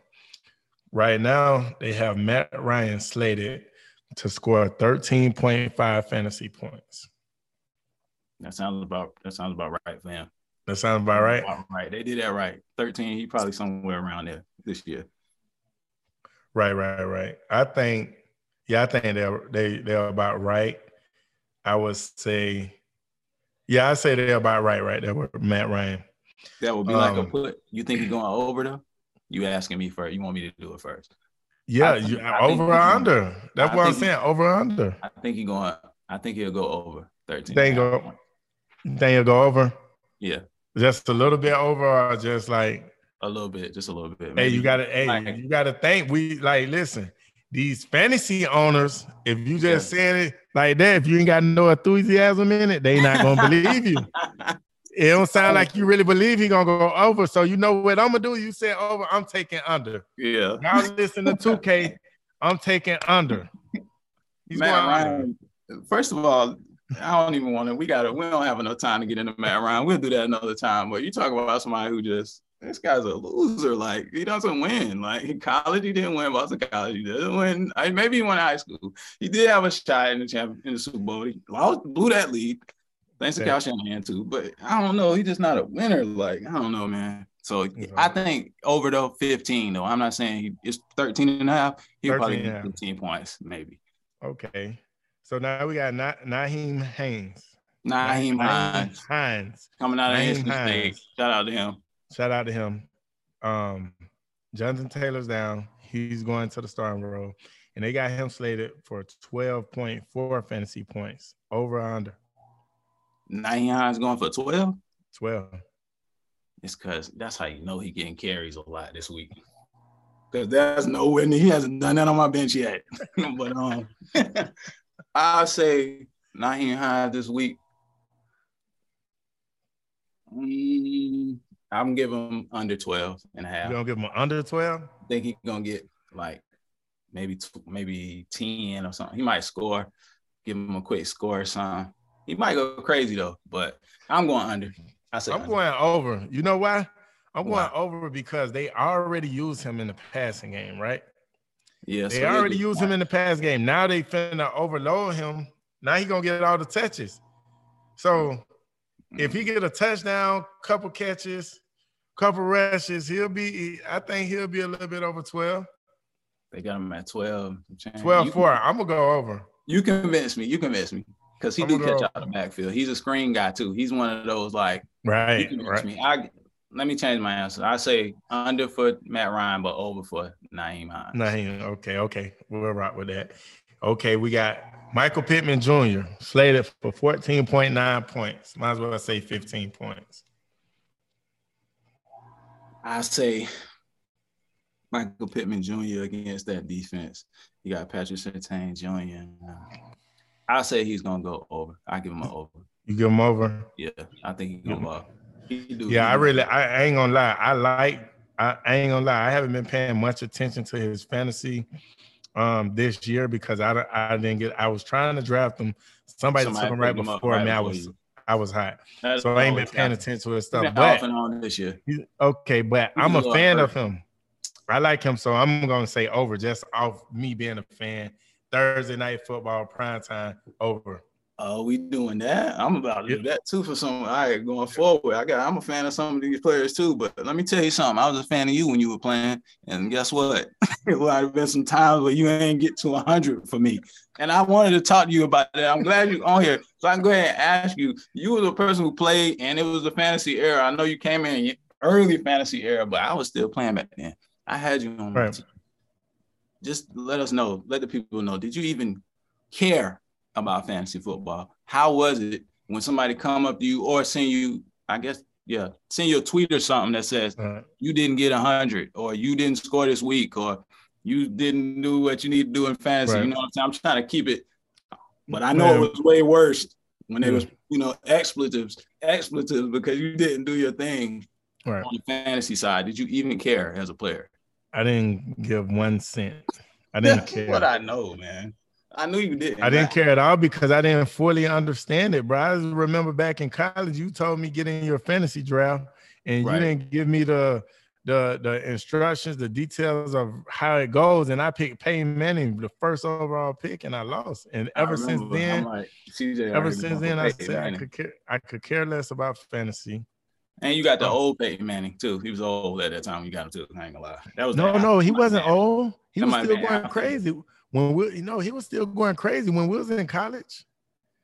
Right 0.91 1.20
now, 1.20 1.75
they 1.79 1.91
have 1.94 2.17
Matt 2.17 2.50
Ryan 2.58 3.00
slated 3.00 3.65
to 4.18 4.30
score 4.30 4.70
13.5 4.70 6.10
fantasy 6.10 6.50
points. 6.50 7.10
That 8.40 8.54
sounds 8.54 8.84
about 8.84 9.14
that 9.24 9.34
sounds 9.34 9.54
about 9.54 9.80
right 9.86 10.02
for 10.02 10.10
him. 10.10 10.30
That 10.68 10.76
sounds 10.76 11.04
about 11.04 11.24
right. 11.24 11.44
Right. 11.72 11.90
They 11.90 12.04
did 12.04 12.20
that 12.20 12.34
right. 12.34 12.62
13, 12.78 13.18
he 13.18 13.26
probably 13.26 13.54
somewhere 13.54 14.00
around 14.00 14.26
there 14.26 14.44
this 14.66 14.86
year. 14.86 15.06
Right, 16.54 16.74
right, 16.74 17.04
right. 17.04 17.38
I 17.50 17.64
think, 17.64 18.16
yeah, 18.68 18.84
I 18.84 18.86
think 18.88 19.04
they're 19.04 19.42
they 19.52 19.78
they're 19.78 20.08
about 20.08 20.42
right. 20.42 20.80
I 21.64 21.76
would 21.76 21.96
say, 21.96 22.74
yeah, 23.68 23.90
I 23.90 23.94
say 23.94 24.16
they're 24.16 24.38
about 24.38 24.64
right, 24.64 24.82
right 24.82 25.02
there 25.02 25.14
with 25.14 25.34
Matt 25.40 25.70
Ryan. 25.70 26.04
That 26.62 26.76
would 26.76 26.88
be 26.88 26.94
um, 26.94 27.00
like 27.00 27.16
a 27.16 27.20
um, 27.22 27.28
put. 27.28 27.62
You 27.72 27.84
think 27.84 28.02
you're 28.02 28.10
going 28.10 28.26
over 28.26 28.64
though? 28.64 28.82
You 29.30 29.46
asking 29.46 29.78
me 29.78 29.90
first? 29.90 30.14
You 30.14 30.22
want 30.22 30.36
me 30.36 30.50
to 30.50 30.54
do 30.60 30.74
it 30.74 30.82
first? 30.82 31.16
Yeah, 31.68 31.92
I, 31.92 31.96
you, 31.98 32.20
I 32.20 32.40
over 32.42 32.64
or 32.64 32.74
under. 32.74 33.36
That's 33.56 33.72
I 33.72 33.76
what 33.76 33.88
I'm 33.88 33.94
saying. 33.94 34.18
Over 34.24 34.44
or 34.44 34.54
under. 34.54 34.96
I 35.04 35.10
think 35.22 35.36
he's 35.36 35.46
going. 35.46 35.74
I 36.10 36.18
think 36.18 36.38
he'll 36.38 36.52
go 36.52 36.68
over 36.68 37.10
13. 37.28 37.56
They 37.56 37.74
go. 37.74 38.14
Then 38.86 39.10
he'll 39.12 39.24
go 39.26 39.44
over. 39.44 39.74
Yeah. 40.20 40.40
Just 40.78 41.10
a 41.10 41.14
little 41.14 41.38
bit 41.38 41.54
over, 41.54 41.86
or 41.86 42.16
just 42.16 42.48
like 42.48 42.94
a 43.22 43.28
little 43.28 43.50
bit, 43.50 43.74
just 43.74 43.90
a 43.90 43.92
little 43.92 44.16
bit. 44.16 44.34
Maybe. 44.34 44.50
Hey, 44.50 44.56
you 44.56 44.62
gotta, 44.62 44.86
hey, 44.86 45.08
like, 45.08 45.38
you 45.38 45.50
gotta 45.50 45.74
think. 45.74 46.10
We 46.10 46.40
like 46.40 46.70
listen. 46.70 47.12
These 47.52 47.86
fantasy 47.86 48.46
owners, 48.46 49.06
if 49.26 49.38
you 49.40 49.58
just 49.58 49.92
yeah. 49.94 49.98
saying 49.98 50.28
it 50.28 50.34
like 50.54 50.78
that, 50.80 50.98
if 50.98 51.08
you 51.08 51.18
ain't 51.18 51.28
got 51.28 51.44
no 51.44 51.70
enthusiasm 51.70 52.52
in 52.52 52.72
it, 52.72 52.84
they 52.84 53.02
not 53.02 53.22
gonna 53.22 53.50
believe 53.50 53.88
you. 53.88 53.98
It 54.98 55.10
don't 55.10 55.30
sound 55.30 55.51
oh. 55.51 55.60
like 55.60 55.75
you 55.75 55.86
really 55.86 56.04
believe 56.04 56.39
he 56.39 56.48
gonna 56.48 56.66
go 56.66 56.92
over. 56.92 57.27
So 57.27 57.44
you 57.44 57.56
know 57.56 57.74
what 57.74 58.00
I'm 58.00 58.08
gonna 58.08 58.20
do? 58.20 58.36
You 58.36 58.51
said 58.51 58.75
over, 58.77 59.06
I'm 59.12 59.25
taking 59.25 59.60
under. 59.68 60.04
Yeah. 60.18 60.58
Y'all 60.60 60.96
listen 60.96 61.25
to 61.25 61.34
2K. 61.34 61.96
I'm 62.42 62.58
taking 62.58 62.98
under. 63.08 63.48
He's 64.50 64.58
Matt 64.58 64.88
Ryan. 64.88 65.38
First 65.88 66.12
of 66.13 66.25
all, 66.25 66.56
I 67.00 67.24
don't 67.24 67.36
even 67.36 67.54
want 67.54 67.70
to. 67.70 67.75
We 67.75 67.86
got 67.86 68.04
to. 68.04 68.12
We 68.12 68.22
don't 68.22 68.46
have 68.46 68.60
enough 68.60 68.80
time 68.80 69.01
to 69.01 69.06
get 69.06 69.20
into 69.20 69.36
Matt 69.38 69.62
Ryan. 69.62 69.86
We'll 69.86 70.00
do 70.00 70.10
that 70.10 70.25
another 70.25 70.56
time. 70.56 70.89
But 70.89 71.04
you 71.04 71.12
talk 71.12 71.32
about 71.32 71.62
somebody 71.62 71.92
who 71.92 72.01
just 72.01 72.42
this 72.60 72.80
guy's 72.80 73.06
a 73.06 73.13
loser. 73.13 73.75
Like 73.75 74.08
he 74.12 74.25
doesn't 74.25 74.60
win. 74.60 75.00
Like 75.00 75.25
in 75.25 75.39
college, 75.39 75.84
he 75.84 75.94
didn't 75.94 76.16
win. 76.16 76.34
Boston 76.34 76.58
College, 76.58 76.96
he 76.96 77.04
didn't 77.04 77.38
win. 77.38 77.72
I, 77.75 77.92
maybe 77.92 78.16
he 78.18 78.24
won 78.24 78.39
high 78.39 78.58
school. 78.58 78.96
He 79.20 79.30
did 79.30 79.48
have 79.48 79.63
a 79.63 79.70
shot 79.70 80.12
in 80.12 80.20
the 80.20 80.25
champion 80.25 80.62
in 80.66 80.74
the 80.74 80.80
Super 80.80 80.98
Bowl. 80.98 81.25
He 81.25 81.39
lost, 81.48 81.84
blew 81.84 82.10
that 82.10 82.32
lead. 82.32 82.58
Thanks 83.20 83.38
to 83.38 83.46
Kyle 83.46 83.60
Shanahan 83.60 84.04
too. 84.04 84.24
But 84.24 84.52
I 84.62 84.82
don't 84.82 84.96
know. 84.96 85.14
He's 85.14 85.26
just 85.26 85.40
not 85.40 85.58
a 85.58 85.64
winner. 85.64 86.06
Like 86.06 86.46
I 86.48 86.52
don't 86.52 86.72
know, 86.72 86.88
man. 86.88 87.26
So 87.42 87.64
yeah. 87.64 87.88
I 87.96 88.10
think 88.10 88.54
over 88.64 88.92
though 88.92 89.16
15 89.20 89.74
though. 89.74 89.86
I'm 89.86 90.00
not 90.00 90.14
saying 90.14 90.42
he, 90.44 90.54
it's 90.64 90.80
13 90.98 91.30
and 91.30 91.50
a 91.50 91.54
half. 91.54 91.88
He'll 92.02 92.16
probably 92.16 92.42
get 92.42 92.64
15 92.64 92.98
points, 92.98 93.38
maybe. 93.42 93.80
Okay. 94.24 94.80
So 95.24 95.40
now 95.40 95.66
we 95.68 95.76
got 95.76 95.94
Na- 95.94 96.14
Nyheim 96.26 96.84
Hines. 96.84 97.44
Nyheim 97.88 98.42
Hines. 98.42 99.00
Hines. 99.00 99.70
Coming 99.80 100.00
out 100.00 100.14
of 100.14 100.20
his 100.20 100.40
State. 100.40 101.00
Shout 101.18 101.32
out 101.32 101.44
to 101.44 101.52
him. 101.52 101.76
Shout 102.14 102.32
out 102.32 102.46
to 102.46 102.52
him. 102.52 102.88
Um, 103.42 103.94
Jonathan 104.56 104.90
Taylor's 104.90 105.28
down. 105.28 105.68
He's 105.80 106.24
going 106.24 106.50
to 106.50 106.62
the 106.62 106.68
starting 106.68 107.04
role. 107.04 107.34
And 107.76 107.84
they 107.84 107.94
got 107.94 108.12
him 108.12 108.30
slated 108.30 108.72
for 108.84 109.06
12.4 109.32 110.50
fantasy 110.50 110.84
points 110.84 111.36
over 111.52 111.80
under. 111.80 112.16
Nyheim's 113.31 114.00
going 114.00 114.17
for 114.17 114.29
12? 114.29 114.75
12. 115.17 115.48
It's 116.63 116.75
because 116.75 117.10
that's 117.15 117.38
how 117.38 117.46
you 117.46 117.63
know 117.63 117.79
he 117.79 117.91
getting 117.91 118.15
carries 118.15 118.55
a 118.55 118.67
lot 118.67 118.93
this 118.93 119.10
week. 119.10 119.31
Because 120.31 120.48
there's 120.50 120.88
nowhere 120.88 121.25
he 121.25 121.48
hasn't 121.48 121.79
done 121.79 121.96
that 121.96 122.07
on 122.07 122.15
my 122.15 122.27
bench 122.27 122.55
yet. 122.55 122.81
but 123.37 123.55
um, 123.55 123.87
I'll 125.16 125.48
say 125.48 126.07
Nyheim 126.37 126.75
Hines 126.75 127.13
this 127.13 127.29
week. 127.29 127.57
Mm, 130.35 131.40
I'm 131.72 131.96
giving 131.96 132.29
him 132.29 132.48
under 132.51 132.75
12 132.75 133.22
and 133.35 133.46
a 133.46 133.50
half. 133.50 133.70
You 133.70 133.75
gonna 133.75 133.85
give 133.85 133.98
him 133.98 134.09
under 134.16 134.44
12? 134.44 134.81
I 134.81 135.07
think 135.07 135.25
he's 135.25 135.35
gonna 135.46 135.61
get 135.61 135.87
like 136.13 136.42
maybe 137.13 137.37
maybe 137.66 138.27
10 138.31 138.85
or 138.85 138.94
something. 138.94 139.18
He 139.18 139.24
might 139.24 139.44
score, 139.44 139.87
give 140.46 140.57
him 140.57 140.75
a 140.75 140.81
quick 140.81 141.05
score 141.05 141.42
or 141.42 141.46
something. 141.46 141.94
He 142.27 142.35
might 142.35 142.55
go 142.55 142.75
crazy 142.75 143.16
though, 143.16 143.40
but 143.50 143.79
I'm 144.09 144.27
going 144.27 144.46
under. 144.46 144.74
I 145.13 145.20
said 145.20 145.33
I'm 145.33 145.42
under. 145.42 145.53
going 145.53 145.74
over. 145.79 146.27
You 146.29 146.42
know 146.44 146.57
why? 146.57 146.87
I'm 147.33 147.48
why? 147.48 147.70
going 147.70 147.72
over 147.74 148.09
because 148.09 148.51
they 148.51 148.70
already 148.72 149.29
used 149.29 149.63
him 149.63 149.79
in 149.79 149.87
the 149.87 149.96
passing 150.11 150.51
game, 150.51 150.77
right? 150.77 151.01
Yeah, 151.85 152.09
they 152.09 152.20
so 152.20 152.25
already 152.25 152.57
used 152.57 152.81
him 152.81 152.92
in 152.92 153.00
the 153.00 153.05
pass 153.05 153.40
game. 153.40 153.63
Now 153.63 153.87
they 153.87 154.03
finna 154.03 154.53
overload 154.53 155.16
him. 155.16 155.48
Now 155.81 155.96
he 155.96 156.03
gonna 156.03 156.22
get 156.22 156.44
all 156.44 156.57
the 156.57 156.66
touches. 156.66 157.22
So 157.96 158.09
mm-hmm. 158.11 159.20
if 159.20 159.31
he 159.31 159.46
get 159.46 159.63
a 159.63 159.70
touchdown, 159.70 160.44
couple 160.63 160.90
catches, 160.90 161.61
couple 162.18 162.44
rushes, 162.44 163.07
he'll 163.07 163.29
be. 163.29 163.79
I 163.90 164.00
think 164.00 164.27
he'll 164.27 164.48
be 164.48 164.59
a 164.59 164.68
little 164.68 164.87
bit 164.87 165.01
over 165.01 165.22
twelve. 165.22 165.66
They 166.51 166.61
got 166.61 166.77
him 166.77 166.94
at 166.94 167.07
12. 167.07 167.57
12 168.01 168.31
4. 168.31 168.53
I'm 168.53 168.77
gonna 168.77 168.87
go 168.87 169.11
over. 169.13 169.44
You 169.66 169.81
convince 169.81 170.37
me. 170.37 170.46
You 170.46 170.57
convince 170.57 170.94
me 170.94 171.03
because 171.40 171.56
he 171.56 171.66
do 171.66 171.80
catch 171.80 172.02
out 172.02 172.14
the 172.14 172.26
backfield. 172.26 172.74
He's 172.74 172.90
a 172.90 172.96
screen 172.96 173.34
guy 173.34 173.52
too. 173.52 173.72
He's 173.74 173.92
one 173.92 174.10
of 174.10 174.26
those 174.26 174.54
like 174.54 174.84
right. 175.06 175.50
right. 175.62 175.86
Me. 175.86 176.00
I 176.02 176.30
let 176.72 176.88
me 176.88 176.96
change 176.96 177.22
my 177.22 177.34
answer. 177.34 177.64
I 177.64 177.78
say 177.78 178.16
under 178.30 178.68
for 178.68 178.98
Matt 179.04 179.32
Ryan, 179.32 179.62
but 179.62 179.76
over 179.76 180.04
for 180.04 180.36
Nyheim 180.54 180.90
Hines. 180.90 181.16
Nyheim. 181.16 181.62
Okay, 181.62 181.98
okay, 181.98 182.34
we'll 182.50 182.72
rock 182.72 182.96
with 182.98 183.08
that. 183.08 183.32
Okay, 183.82 184.16
we 184.16 184.30
got 184.32 184.60
Michael 184.94 185.24
Pittman 185.24 185.62
Jr. 185.62 186.02
slated 186.20 186.70
for 186.82 186.92
14.9 186.92 188.08
points. 188.08 188.58
Might 188.58 188.72
as 188.72 188.80
well 188.80 188.98
say 189.00 189.20
15 189.20 189.72
points. 189.72 190.24
I 192.84 193.02
say 193.02 193.48
Michael 194.92 195.28
Pittman 195.28 195.62
Jr. 195.62 196.04
against 196.04 196.46
that 196.48 196.68
defense. 196.68 197.26
You 197.64 197.76
got 197.76 197.90
Patrick 197.90 198.20
Surtain 198.20 198.76
Jr. 198.76 199.28
I 200.48 200.62
say 200.62 200.83
he's 200.83 201.01
gonna 201.01 201.24
go 201.24 201.48
over. 201.50 201.79
I 201.88 202.00
give 202.00 202.12
him 202.12 202.22
an 202.22 202.29
over. 202.29 202.50
You 202.86 202.96
give 202.96 203.07
him 203.07 203.20
over? 203.20 203.66
Yeah, 203.77 203.90
I 204.24 204.33
think 204.33 204.51
he's 204.51 204.62
gonna 204.64 204.86
go. 204.86 205.05
He 205.50 205.75
do, 205.75 205.90
yeah, 205.90 206.10
I 206.10 206.16
really, 206.16 206.42
I, 206.42 206.81
I, 206.81 206.83
ain't 206.83 206.96
gonna 206.96 207.14
lie. 207.14 207.36
I 207.40 207.53
like, 207.53 208.14
I, 208.38 208.57
I, 208.66 208.75
ain't 208.75 208.92
gonna 208.92 209.05
lie. 209.05 209.27
I 209.27 209.31
haven't 209.31 209.53
been 209.53 209.66
paying 209.66 209.98
much 209.98 210.22
attention 210.22 210.64
to 210.66 210.77
his 210.77 211.03
fantasy 211.03 211.66
um 212.36 212.75
this 212.75 213.07
year 213.07 213.27
because 213.27 213.60
I, 213.60 213.86
I 213.92 214.18
didn't 214.18 214.40
get. 214.40 214.60
I 214.60 214.68
was 214.68 214.83
trying 214.83 215.16
to 215.16 215.22
draft 215.22 215.60
him. 215.60 215.74
Somebody, 216.05 216.46
Somebody 216.46 216.66
took 216.66 216.74
him 216.74 216.79
right 216.79 216.96
before 216.96 217.31
right 217.31 217.46
me. 217.46 217.51
I 217.51 217.60
was, 217.60 217.86
you. 217.86 217.96
I 218.27 218.36
was 218.36 218.51
hot, 218.51 218.79
That's 219.01 219.24
so 219.24 219.36
I 219.36 219.46
ain't 219.46 219.55
been 219.55 219.68
paying 219.68 219.92
attention 219.92 220.29
to 220.29 220.36
his 220.36 220.48
stuff. 220.48 220.74
But 220.75 221.03
on 221.03 221.40
this 221.40 221.57
year. 221.57 221.79
okay, 222.20 222.62
but 222.62 222.92
I'm 222.98 223.16
a 223.16 223.33
fan 223.33 223.60
of 223.60 223.74
him. 223.74 224.03
I 224.70 224.79
like 224.79 225.01
him, 225.01 225.16
so 225.16 225.33
I'm 225.33 225.66
gonna 225.66 225.88
say 225.88 226.07
over 226.07 226.36
just 226.36 226.66
off 226.74 227.03
me 227.14 227.33
being 227.33 227.57
a 227.57 227.64
fan. 227.64 228.12
Thursday 228.51 228.96
night 228.96 229.25
football 229.25 229.66
prime 229.66 230.01
time 230.01 230.40
over. 230.60 231.03
Oh, 231.40 231.62
we 231.62 231.77
doing 231.77 232.18
that? 232.20 232.60
I'm 232.60 232.77
about 232.77 233.01
to 233.01 233.18
do 233.18 233.22
that 233.24 233.46
too 233.46 233.64
for 233.64 233.75
some. 233.75 234.03
All 234.03 234.05
right, 234.05 234.44
going 234.44 234.68
forward. 234.68 235.14
I 235.14 235.24
got. 235.24 235.46
I'm 235.46 235.57
a 235.57 235.62
fan 235.62 235.86
of 235.86 235.94
some 235.94 236.16
of 236.16 236.22
these 236.22 236.40
players 236.40 236.74
too. 236.74 236.96
But 236.96 237.14
let 237.24 237.36
me 237.36 237.44
tell 237.44 237.64
you 237.64 237.70
something. 237.70 238.03
I 238.03 238.10
was 238.10 238.20
a 238.20 238.24
fan 238.24 238.50
of 238.50 238.55
you 238.55 238.68
when 238.68 238.79
you 238.79 238.90
were 238.90 238.98
playing, 238.98 239.44
and 239.68 239.92
guess 239.92 240.12
what? 240.12 240.48
it 240.88 240.98
might 240.98 241.20
have 241.20 241.33
been 241.33 241.46
some 241.46 241.64
times 241.64 242.01
where 242.01 242.12
you 242.12 242.27
ain't 242.27 242.60
get 242.60 242.75
to 242.77 242.90
100 242.90 243.48
for 243.48 243.60
me. 243.60 243.79
And 244.18 244.31
I 244.31 244.42
wanted 244.42 244.72
to 244.72 244.81
talk 244.81 245.07
to 245.07 245.14
you 245.14 245.25
about 245.25 245.53
that. 245.53 245.70
I'm 245.70 245.83
glad 245.83 246.10
you're 246.10 246.25
on 246.25 246.42
here, 246.42 246.60
so 246.79 246.88
I 246.88 246.96
can 246.96 247.03
go 247.03 247.12
ahead 247.12 247.36
and 247.36 247.38
ask 247.38 247.77
you. 247.77 247.96
You 248.16 248.33
were 248.33 248.42
the 248.42 248.53
person 248.53 248.83
who 248.83 248.96
played, 248.96 249.40
and 249.40 249.60
it 249.60 249.64
was 249.64 249.83
the 249.83 249.92
fantasy 249.92 250.40
era. 250.40 250.64
I 250.64 250.72
know 250.72 250.86
you 250.86 250.98
came 250.98 251.24
in 251.25 251.55
early 251.83 252.18
fantasy 252.18 252.64
era, 252.64 252.88
but 252.88 253.01
I 253.01 253.14
was 253.14 253.27
still 253.27 253.48
playing 253.48 253.75
back 253.75 253.90
then. 253.96 254.16
I 254.48 254.57
had 254.57 254.81
you 254.81 254.90
on 254.98 255.14
right. 255.14 255.25
my 255.25 255.31
team 255.31 255.46
just 256.63 256.87
let 256.93 257.20
us 257.20 257.31
know, 257.31 257.63
let 257.67 257.81
the 257.81 257.87
people 257.87 258.22
know. 258.22 258.37
Did 258.37 258.55
you 258.55 258.63
even 258.63 259.01
care 259.51 260.01
about 260.35 260.67
fantasy 260.67 261.00
football? 261.00 261.55
How 261.65 261.93
was 261.93 262.20
it 262.20 262.43
when 262.67 262.81
somebody 262.81 263.15
come 263.15 263.46
up 263.46 263.59
to 263.59 263.65
you 263.65 263.85
or 263.85 264.03
send 264.03 264.29
you, 264.29 264.63
I 264.87 264.98
guess, 264.98 265.24
yeah, 265.46 265.70
send 265.89 266.09
you 266.09 266.20
a 266.20 266.22
tweet 266.22 266.51
or 266.51 266.59
something 266.59 266.91
that 266.93 267.05
says 267.05 267.35
right. 267.37 267.63
you 267.79 267.93
didn't 267.93 268.17
get 268.17 268.31
a 268.31 268.37
hundred 268.37 268.91
or 268.96 269.13
you 269.13 269.35
didn't 269.35 269.57
score 269.57 269.85
this 269.85 270.03
week 270.03 270.35
or 270.35 270.63
you 271.03 271.27
didn't 271.29 271.81
do 271.81 272.01
what 272.01 272.24
you 272.24 272.29
need 272.29 272.53
to 272.53 272.59
do 272.59 272.67
in 272.67 272.75
fantasy. 272.75 273.15
Right. 273.15 273.24
You 273.24 273.29
know 273.29 273.37
what 273.37 273.46
I'm 273.46 273.51
saying? 273.53 273.65
I'm 273.65 273.72
trying 273.72 274.01
to 274.03 274.07
keep 274.07 274.27
it, 274.27 274.46
but 275.27 275.43
I 275.43 275.53
know 275.53 275.75
it 275.75 275.91
was 275.91 276.01
way 276.01 276.22
worse 276.22 276.67
when 277.07 277.22
they 277.22 277.29
yeah. 277.29 277.33
was, 277.33 277.48
you 277.70 277.77
know, 277.77 277.96
expletives, 278.05 278.85
expletives 279.01 279.70
because 279.70 279.98
you 279.98 280.17
didn't 280.17 280.43
do 280.43 280.55
your 280.55 280.74
thing 280.74 281.25
right. 281.65 281.83
on 281.83 281.93
the 281.93 282.01
fantasy 282.05 282.55
side. 282.55 282.85
Did 282.85 283.00
you 283.00 283.05
even 283.07 283.39
care 283.39 283.74
as 283.77 283.89
a 283.89 283.93
player? 283.93 284.29
I 284.74 284.84
didn't 284.84 285.42
give 285.42 285.72
one 285.72 286.00
cent. 286.00 286.36
I 286.94 287.00
didn't 287.00 287.27
care. 287.27 287.48
what 287.48 287.64
I 287.64 287.77
know, 287.77 288.16
man. 288.16 288.53
I 288.96 289.06
knew 289.06 289.20
you 289.20 289.36
didn't. 289.36 289.62
I 289.62 289.70
didn't 289.70 289.92
care 289.92 290.10
at 290.10 290.18
all 290.18 290.38
because 290.38 290.72
I 290.72 290.82
didn't 290.82 291.08
fully 291.08 291.46
understand 291.46 292.16
it, 292.16 292.27
bro. 292.27 292.40
I 292.40 292.53
remember 292.53 293.14
back 293.14 293.42
in 293.42 293.50
college, 293.50 293.98
you 293.98 294.10
told 294.10 294.40
me 294.40 294.50
get 294.50 294.68
in 294.68 294.84
your 294.84 294.98
fantasy 294.98 295.44
draft, 295.44 295.86
and 296.25 296.46
right. 296.46 296.56
you 296.56 296.60
didn't 296.60 296.90
give 296.90 297.08
me 297.08 297.24
the 297.24 297.64
the 298.06 298.40
the 298.42 298.68
instructions, 298.70 299.38
the 299.38 299.50
details 299.50 300.16
of 300.16 300.34
how 300.50 300.77
it 300.77 300.92
goes. 300.92 301.30
And 301.30 301.42
I 301.42 301.51
picked 301.51 301.80
Peyton 301.80 302.18
Manning, 302.18 302.58
the 302.58 302.70
first 302.80 303.06
overall 303.06 303.53
pick, 303.53 303.84
and 303.84 303.96
I 303.96 304.01
lost. 304.01 304.48
And 304.51 304.72
ever 304.75 304.98
since 304.98 305.22
then, 305.32 305.66
like, 305.66 305.90
ever 306.40 306.72
since 306.72 307.00
then, 307.00 307.20
I 307.20 307.30
said 307.30 307.74
I 307.74 307.77
could 307.77 307.92
care, 307.92 308.14
I 308.27 308.40
could 308.40 308.64
care 308.64 308.86
less 308.86 309.12
about 309.12 309.38
fantasy. 309.38 310.06
And 310.61 310.74
you 310.74 310.83
got 310.83 311.00
the 311.00 311.07
oh. 311.07 311.11
old 311.11 311.39
Peyton 311.39 311.65
Manning 311.65 311.98
too. 312.00 312.20
He 312.20 312.31
was 312.31 312.41
old 312.41 312.81
at 312.81 312.91
that 312.91 313.03
time. 313.03 313.25
You 313.25 313.31
got 313.31 313.46
him 313.46 313.51
too. 313.51 313.67
I 313.77 313.85
ain't 313.85 313.93
gonna 313.93 314.05
lie. 314.05 314.17
That 314.35 314.46
was 314.46 314.55
no, 314.55 314.77
no. 314.77 315.00
He 315.00 315.11
wasn't 315.11 315.46
man. 315.46 315.53
old. 315.53 315.93
He 316.11 316.22
that 316.22 316.27
was 316.27 316.46
still 316.46 316.57
going 316.57 316.89
crazy 316.89 317.33
when 317.72 317.93
we, 317.93 318.15
you 318.15 318.22
know, 318.24 318.39
he 318.39 318.51
was 318.51 318.65
still 318.65 318.85
going 318.85 319.15
crazy 319.15 319.51
when 319.51 319.67
we 319.67 319.77
was 319.77 319.89
in 319.89 320.07
college. 320.07 320.65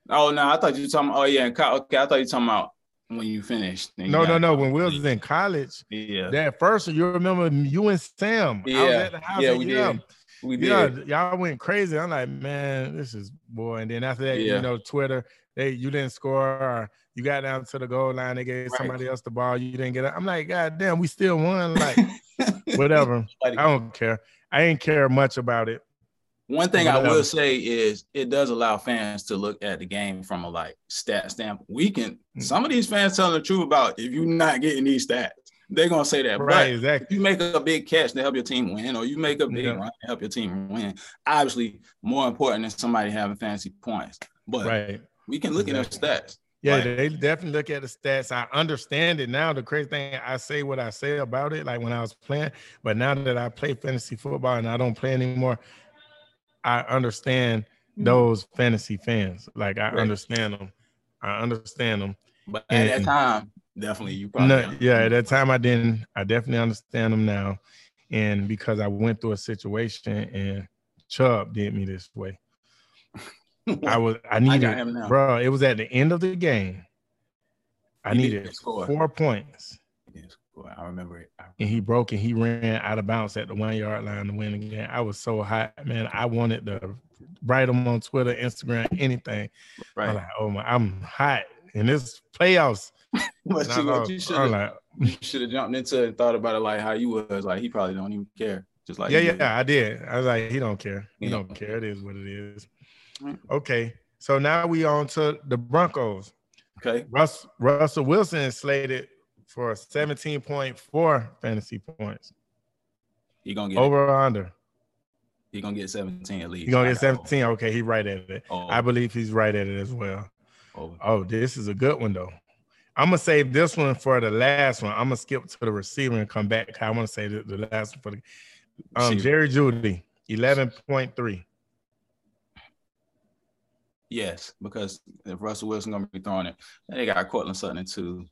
Oh 0.10 0.32
no, 0.32 0.50
I 0.50 0.58
thought 0.58 0.76
you 0.76 0.84
were 0.84 0.90
talking. 0.90 1.12
Oh 1.14 1.24
yeah, 1.24 1.46
okay. 1.46 1.64
I 1.98 2.06
thought 2.06 2.16
you 2.16 2.20
were 2.20 2.26
talking 2.26 2.48
about 2.48 2.72
when 3.08 3.26
you 3.26 3.42
finished. 3.42 3.92
You 3.98 4.10
no, 4.10 4.24
no, 4.24 4.38
no. 4.38 4.54
When 4.54 4.72
we 4.72 4.84
was 4.84 5.04
in 5.04 5.20
college, 5.20 5.84
yeah. 5.90 6.30
That 6.30 6.60
first, 6.60 6.88
you 6.88 7.06
remember 7.08 7.48
you 7.48 7.88
and 7.88 8.00
Sam? 8.00 8.64
Yeah, 8.66 9.10
yeah, 9.40 9.56
we 9.56 9.66
did. 9.66 10.02
We 10.44 10.58
did. 10.58 11.08
Yeah, 11.08 11.30
y'all 11.30 11.38
went 11.38 11.60
crazy. 11.60 11.98
I'm 11.98 12.10
like, 12.10 12.30
man, 12.30 12.98
this 12.98 13.14
is 13.14 13.32
boy. 13.48 13.78
And 13.78 13.92
then 13.92 14.04
after 14.04 14.26
that, 14.26 14.40
yeah. 14.40 14.56
you 14.56 14.62
know, 14.62 14.78
Twitter, 14.78 15.26
they 15.56 15.70
you 15.70 15.92
didn't 15.92 16.12
score 16.12 16.48
or 16.48 16.90
you 17.16 17.24
got 17.24 17.42
down 17.42 17.66
to 17.66 17.80
the 17.80 17.88
goal 17.88 18.14
line, 18.14 18.36
they 18.36 18.44
gave 18.44 18.72
right. 18.72 18.78
somebody 18.78 19.08
else 19.08 19.22
the 19.22 19.32
ball, 19.32 19.58
you 19.58 19.72
didn't 19.72 19.94
get 19.94 20.06
it. 20.06 20.14
I'm 20.16 20.26
like, 20.26 20.48
God 20.48 20.78
damn, 20.78 21.00
we 21.00 21.08
still 21.08 21.38
won. 21.38 21.76
Like, 22.38 22.78
whatever. 22.78 23.26
I 23.46 23.52
don't 23.52 23.94
care. 23.94 24.20
I 24.52 24.64
ain't 24.64 24.80
care 24.80 25.08
much 25.08 25.38
about 25.38 25.70
it. 25.70 25.82
One 26.48 26.70
thing 26.70 26.88
I 26.88 26.98
will 26.98 27.24
say 27.24 27.56
is 27.56 28.06
it 28.14 28.30
does 28.30 28.50
allow 28.50 28.78
fans 28.78 29.24
to 29.24 29.38
look 29.38 29.64
at 29.64 29.80
the 29.80 29.86
game 29.86 30.24
from 30.24 30.44
a 30.44 30.50
like 30.50 30.76
stat 30.88 31.32
standpoint. 31.32 31.70
We 31.70 31.90
can 31.90 32.20
mm. 32.38 32.44
some 32.44 32.66
of 32.66 32.72
these 32.72 32.88
fans 32.88 33.16
telling 33.16 33.34
the 33.34 33.42
truth 33.42 33.64
about 33.64 33.98
if 33.98 34.12
you're 34.12 34.26
not 34.26 34.62
getting 34.62 34.84
these 34.84 35.08
stats, 35.08 35.30
they're 35.70 35.90
gonna 35.90 36.06
say 36.06 36.22
that. 36.24 36.40
Right, 36.40 36.48
but 36.48 36.70
exactly. 36.72 37.16
You 37.16 37.24
make 37.24 37.42
a 37.42 37.60
big 37.60 37.88
catch 37.88 38.12
to 38.14 38.22
help 38.22 38.36
your 38.36 38.44
team 38.44 38.74
win, 38.74 38.96
or 38.96 39.06
you 39.06 39.18
make 39.18 39.40
a 39.42 39.48
big 39.48 39.66
yeah. 39.66 39.72
run 39.72 39.92
to 40.02 40.08
help 40.08 40.22
your 40.22 40.30
team 40.30 40.70
win, 40.70 40.96
obviously 41.26 41.80
more 42.02 42.28
important 42.28 42.64
than 42.64 42.72
somebody 42.72 43.10
having 43.10 43.38
fancy 43.38 43.72
points. 43.82 44.20
But 44.48 44.66
right. 44.66 45.02
We 45.28 45.40
can 45.40 45.54
look 45.54 45.68
exactly. 45.68 46.10
at 46.10 46.12
their 46.12 46.22
stats. 46.22 46.38
Yeah, 46.62 46.76
right. 46.78 46.98
they 46.98 47.10
definitely 47.10 47.52
look 47.52 47.70
at 47.70 47.82
the 47.82 47.90
stats. 47.90 48.32
I 48.32 48.48
understand 48.54 49.20
it 49.20 49.30
now. 49.30 49.52
The 49.52 49.62
crazy 49.62 49.90
thing, 49.90 50.18
I 50.26 50.38
say 50.38 50.64
what 50.64 50.80
I 50.80 50.92
say 50.92 51.18
about 51.18 51.52
it, 51.52 51.66
like 51.66 51.82
when 51.82 51.92
I 51.92 52.00
was 52.00 52.14
playing, 52.14 52.52
but 52.84 52.96
now 52.96 53.14
that 53.14 53.38
I 53.38 53.50
play 53.50 53.74
fantasy 53.74 54.16
football 54.16 54.56
and 54.56 54.68
I 54.68 54.78
don't 54.78 54.96
play 54.96 55.14
anymore, 55.14 55.60
I 56.64 56.80
understand 56.82 57.64
mm-hmm. 57.64 58.06
those 58.06 58.48
fantasy 58.56 58.96
fans. 58.96 59.50
Like 59.56 59.78
I 59.78 59.90
right. 59.90 59.98
understand 59.98 60.54
them. 60.54 60.72
I 61.22 61.40
understand 61.40 62.02
them. 62.02 62.16
But 62.48 62.64
at 62.70 62.88
that 62.88 63.04
time, 63.04 63.52
definitely 63.78 64.14
you 64.14 64.30
probably 64.30 64.48
no, 64.48 64.74
yeah, 64.80 65.00
at 65.00 65.10
that 65.10 65.28
time 65.28 65.52
I 65.52 65.58
didn't. 65.58 66.06
I 66.16 66.24
definitely 66.24 66.60
understand 66.60 67.12
them 67.12 67.26
now. 67.26 67.60
And 68.10 68.48
because 68.48 68.80
I 68.80 68.88
went 68.88 69.20
through 69.20 69.34
a 69.34 69.38
situation 69.38 70.14
and 70.14 70.68
Chubb 71.10 71.54
did 71.54 71.74
me 71.74 71.84
this 71.84 72.10
way. 72.16 72.40
I 73.88 73.98
was 73.98 74.18
I 74.30 74.40
needed 74.40 74.66
I 74.66 75.08
bro, 75.08 75.38
it 75.38 75.50
was 75.50 75.64
at 75.64 75.78
the 75.78 75.92
end 75.92 76.12
of 76.12 76.20
the 76.20 76.36
game. 76.36 76.86
I 78.04 78.14
he 78.14 78.24
needed 78.24 78.54
four 78.62 79.08
points. 79.08 79.80
I 80.78 80.86
remember 80.86 81.20
it. 81.20 81.32
And 81.60 81.70
he 81.70 81.80
broke 81.80 82.12
and 82.12 82.22
he 82.22 82.34
ran 82.34 82.80
out 82.84 83.00
of 83.00 83.08
bounds 83.08 83.36
at 83.38 83.48
the 83.48 83.56
one 83.56 83.76
yard 83.76 84.06
line 84.06 84.28
to 84.28 84.34
win 84.34 84.54
again. 84.54 84.88
I 84.92 85.02
was 85.02 85.18
so 85.18 85.42
hot, 85.42 85.74
man. 85.86 86.10
I 86.14 86.26
wanted 86.26 86.66
to 86.68 86.96
write 87.46 87.70
him 87.70 87.88
on 87.88 88.02
Twitter, 88.02 88.36
Instagram, 88.36 88.88
anything. 89.00 89.50
Right. 89.96 90.10
I'm 90.10 90.16
like, 90.16 90.28
oh 90.40 90.50
my, 90.50 90.64
I'm 90.64 91.02
hot 91.02 91.44
in 91.74 91.88
this 91.88 92.22
playoffs. 92.38 92.92
but 93.46 93.78
you, 93.78 94.14
you 94.14 94.20
should 94.20 94.38
have 94.38 94.50
like, 94.50 94.74
you 95.00 95.18
should 95.22 95.42
have 95.42 95.52
jumped 95.52 95.76
into 95.76 96.04
it 96.04 96.08
and 96.10 96.18
thought 96.18 96.36
about 96.36 96.56
it 96.56 96.60
like 96.60 96.82
how 96.82 96.94
you 96.94 97.10
was. 97.10 97.46
Like 97.46 97.62
he 97.62 97.70
probably 97.70 97.96
don't 97.96 98.14
even 98.14 98.28
care. 98.38 98.66
Just 98.86 99.00
like 99.00 99.12
yeah, 99.12 99.20
yeah, 99.20 99.32
did. 99.32 99.42
I 99.42 99.64
did. 99.64 100.04
I 100.04 100.18
was 100.18 100.26
like, 100.26 100.52
he 100.52 100.60
don't 100.60 100.78
care. 100.78 101.08
He 101.20 101.28
yeah. 101.28 101.32
don't 101.32 101.54
care. 101.54 101.78
It 101.78 101.84
is 101.84 102.02
what 102.02 102.16
it 102.16 102.28
is. 102.28 102.68
Okay, 103.50 103.94
so 104.20 104.40
now 104.40 104.68
we 104.68 104.84
on 104.86 105.08
to 105.08 105.40
the 105.48 105.58
Broncos. 105.58 106.34
Okay, 106.86 107.06
Russ, 107.10 107.48
Russell 107.60 108.06
Wilson 108.06 108.40
is 108.40 108.58
slated 108.58 109.08
for 109.48 109.74
17.4 109.74 111.28
fantasy 111.42 111.80
points. 111.80 112.34
He 113.44 113.54
gonna 113.54 113.74
get 113.74 113.80
over 113.80 114.08
or 114.08 114.20
under. 114.20 114.52
He 115.52 115.62
gonna 115.62 115.76
get 115.76 115.90
17 115.90 116.42
at 116.42 116.50
least. 116.50 116.66
He 116.66 116.72
gonna 116.72 116.90
get 116.90 117.00
17. 117.00 117.44
Okay, 117.44 117.72
he 117.72 117.82
right 117.82 118.06
at 118.06 118.30
it. 118.30 118.44
Oh. 118.50 118.68
I 118.68 118.82
believe 118.82 119.14
he's 119.14 119.32
right 119.32 119.54
at 119.54 119.68
it 119.68 119.80
as 119.80 119.94
well. 119.94 120.30
Oh. 120.76 120.96
oh, 121.04 121.24
this 121.24 121.58
is 121.58 121.68
a 121.68 121.74
good 121.74 122.00
one 122.02 122.14
though. 122.14 122.32
I'm 122.96 123.08
gonna 123.08 123.18
save 123.18 123.54
this 123.54 123.78
one 123.78 123.96
for 123.96 124.20
the 124.20 124.32
last 124.32 124.82
one. 124.82 124.92
I'm 124.92 125.06
gonna 125.06 125.18
skip 125.18 125.46
to 125.46 125.60
the 125.60 125.72
receiver 125.72 126.20
and 126.20 126.30
come 126.30 126.48
back. 126.48 126.82
I 126.82 126.90
want 126.92 127.08
to 127.08 127.14
say 127.14 127.28
the, 127.28 127.44
the 127.44 127.68
last 127.72 127.96
one 127.96 128.02
for 128.02 128.12
the 128.12 128.22
um, 128.96 129.18
Jerry 129.18 129.50
Jeudy, 129.50 130.04
11.3. 130.30 131.44
Yes, 134.14 134.54
because 134.62 135.00
if 135.26 135.42
Russell 135.42 135.70
Wilson 135.70 135.92
gonna 135.92 136.06
be 136.06 136.20
throwing 136.20 136.46
it, 136.46 136.56
they 136.88 137.08
got 137.08 137.28
Courtland 137.30 137.58
Sutton 137.58 137.84
too. 137.84 138.24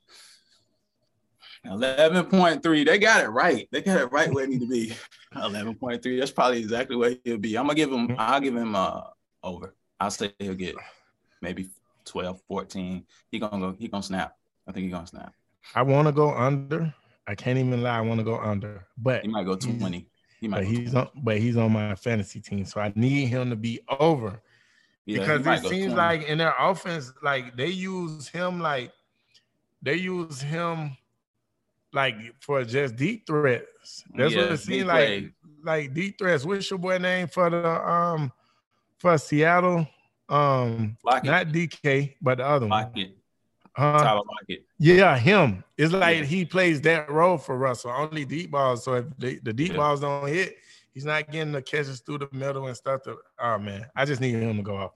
11.3. 1.66 2.86
They 2.86 3.00
got 3.00 3.24
it 3.24 3.30
right. 3.30 3.68
They 3.72 3.82
got 3.82 4.00
it 4.00 4.12
right 4.12 4.32
where 4.32 4.44
it 4.44 4.52
need 4.52 4.60
to 4.60 4.68
be. 4.68 4.94
11.3. 5.36 6.20
That's 6.20 6.30
probably 6.30 6.60
exactly 6.60 6.96
where 6.96 7.16
he'll 7.24 7.40
be. 7.40 7.58
I'm 7.58 7.66
gonna 7.66 7.74
give 7.74 7.92
him, 7.92 8.16
I'll 8.20 8.40
give 8.40 8.56
him 8.56 8.76
uh 8.76 9.02
over. 9.44 9.74
I'll 10.00 10.12
say 10.12 10.32
he'll 10.38 10.54
get 10.54 10.76
maybe 11.42 11.70
12, 12.06 12.40
14. 12.48 13.04
He 13.32 13.40
gonna 13.40 13.60
go, 13.60 13.76
he 13.80 13.88
gonna 13.88 14.04
snap. 14.04 14.36
I 14.68 14.74
think 14.74 14.86
he 14.86 14.92
gonna 14.92 15.08
snap. 15.08 15.34
I 15.74 15.82
wanna 15.82 16.12
go 16.12 16.32
under. 16.32 16.94
I 17.26 17.34
can't 17.34 17.58
even 17.58 17.82
lie, 17.82 17.98
I 17.98 18.02
wanna 18.02 18.24
go 18.24 18.38
under, 18.38 18.86
but 19.00 19.24
he 19.24 19.30
might 19.30 19.46
go 19.46 19.56
20. 19.56 20.08
He 20.40 20.48
might 20.48 20.58
but 20.58 20.66
he's 20.66 20.94
on 20.94 21.10
but 21.24 21.40
he's 21.40 21.58
on 21.58 21.72
my 21.72 21.96
fantasy 21.96 22.40
team. 22.40 22.66
So 22.66 22.82
I 22.82 22.94
need 22.96 23.28
him 23.28 23.50
to 23.50 23.56
be 23.56 23.80
over. 24.00 24.44
Yeah, 25.06 25.20
because 25.20 25.66
it 25.66 25.70
seems 25.70 25.94
20. 25.94 25.96
like 25.96 26.24
in 26.24 26.38
their 26.38 26.54
offense, 26.58 27.12
like 27.24 27.56
they 27.56 27.68
use 27.68 28.28
him 28.28 28.60
like 28.60 28.92
they 29.82 29.96
use 29.96 30.42
him 30.42 30.96
like 31.94 32.16
for 32.40 32.64
just 32.64 32.96
deep 32.96 33.26
threats. 33.26 34.04
That's 34.16 34.34
yeah, 34.34 34.42
what 34.44 34.52
it 34.52 34.58
seems 34.58 34.86
like. 34.86 35.08
Play. 35.08 35.32
Like 35.64 35.94
deep 35.94 36.18
threats. 36.18 36.46
What's 36.46 36.70
your 36.70 36.80
boy 36.80 36.98
name 36.98 37.28
for 37.28 37.50
the 37.50 37.68
um 37.68 38.32
for 38.98 39.18
Seattle? 39.18 39.88
Um 40.30 40.98
Lockett. 41.04 41.26
not 41.26 41.48
DK, 41.48 42.16
but 42.22 42.38
the 42.38 42.46
other 42.46 42.68
Lockett. 42.68 43.10
one. 43.10 43.16
Uh, 43.76 44.04
Tyler 44.04 44.22
Lockett. 44.28 44.66
Yeah, 44.80 45.18
him. 45.18 45.64
It's 45.78 45.94
like 45.94 46.20
yeah. 46.20 46.24
he 46.26 46.46
plays 46.46 46.82
that 46.82 47.10
role 47.10 47.38
for 47.38 47.58
Russell. 47.58 47.92
Only 47.92 48.26
deep 48.26 48.52
balls. 48.52 48.84
So 48.84 48.96
if 48.96 49.06
the, 49.18 49.40
the 49.44 49.54
deep 49.54 49.72
yeah. 49.72 49.78
balls 49.78 50.02
don't 50.02 50.28
hit, 50.28 50.58
he's 50.94 51.06
not 51.06 51.32
getting 51.32 51.52
the 51.52 51.62
catches 51.62 52.02
through 52.02 52.20
the 52.20 52.30
middle 52.32 52.68
and 52.68 52.76
stuff. 52.76 53.04
To, 53.04 53.18
oh 53.40 53.58
man, 53.58 53.86
I 53.96 54.06
just 54.06 54.22
need 54.22 54.36
him 54.36 54.58
to 54.58 54.64
go 54.64 54.78
off. 54.78 54.92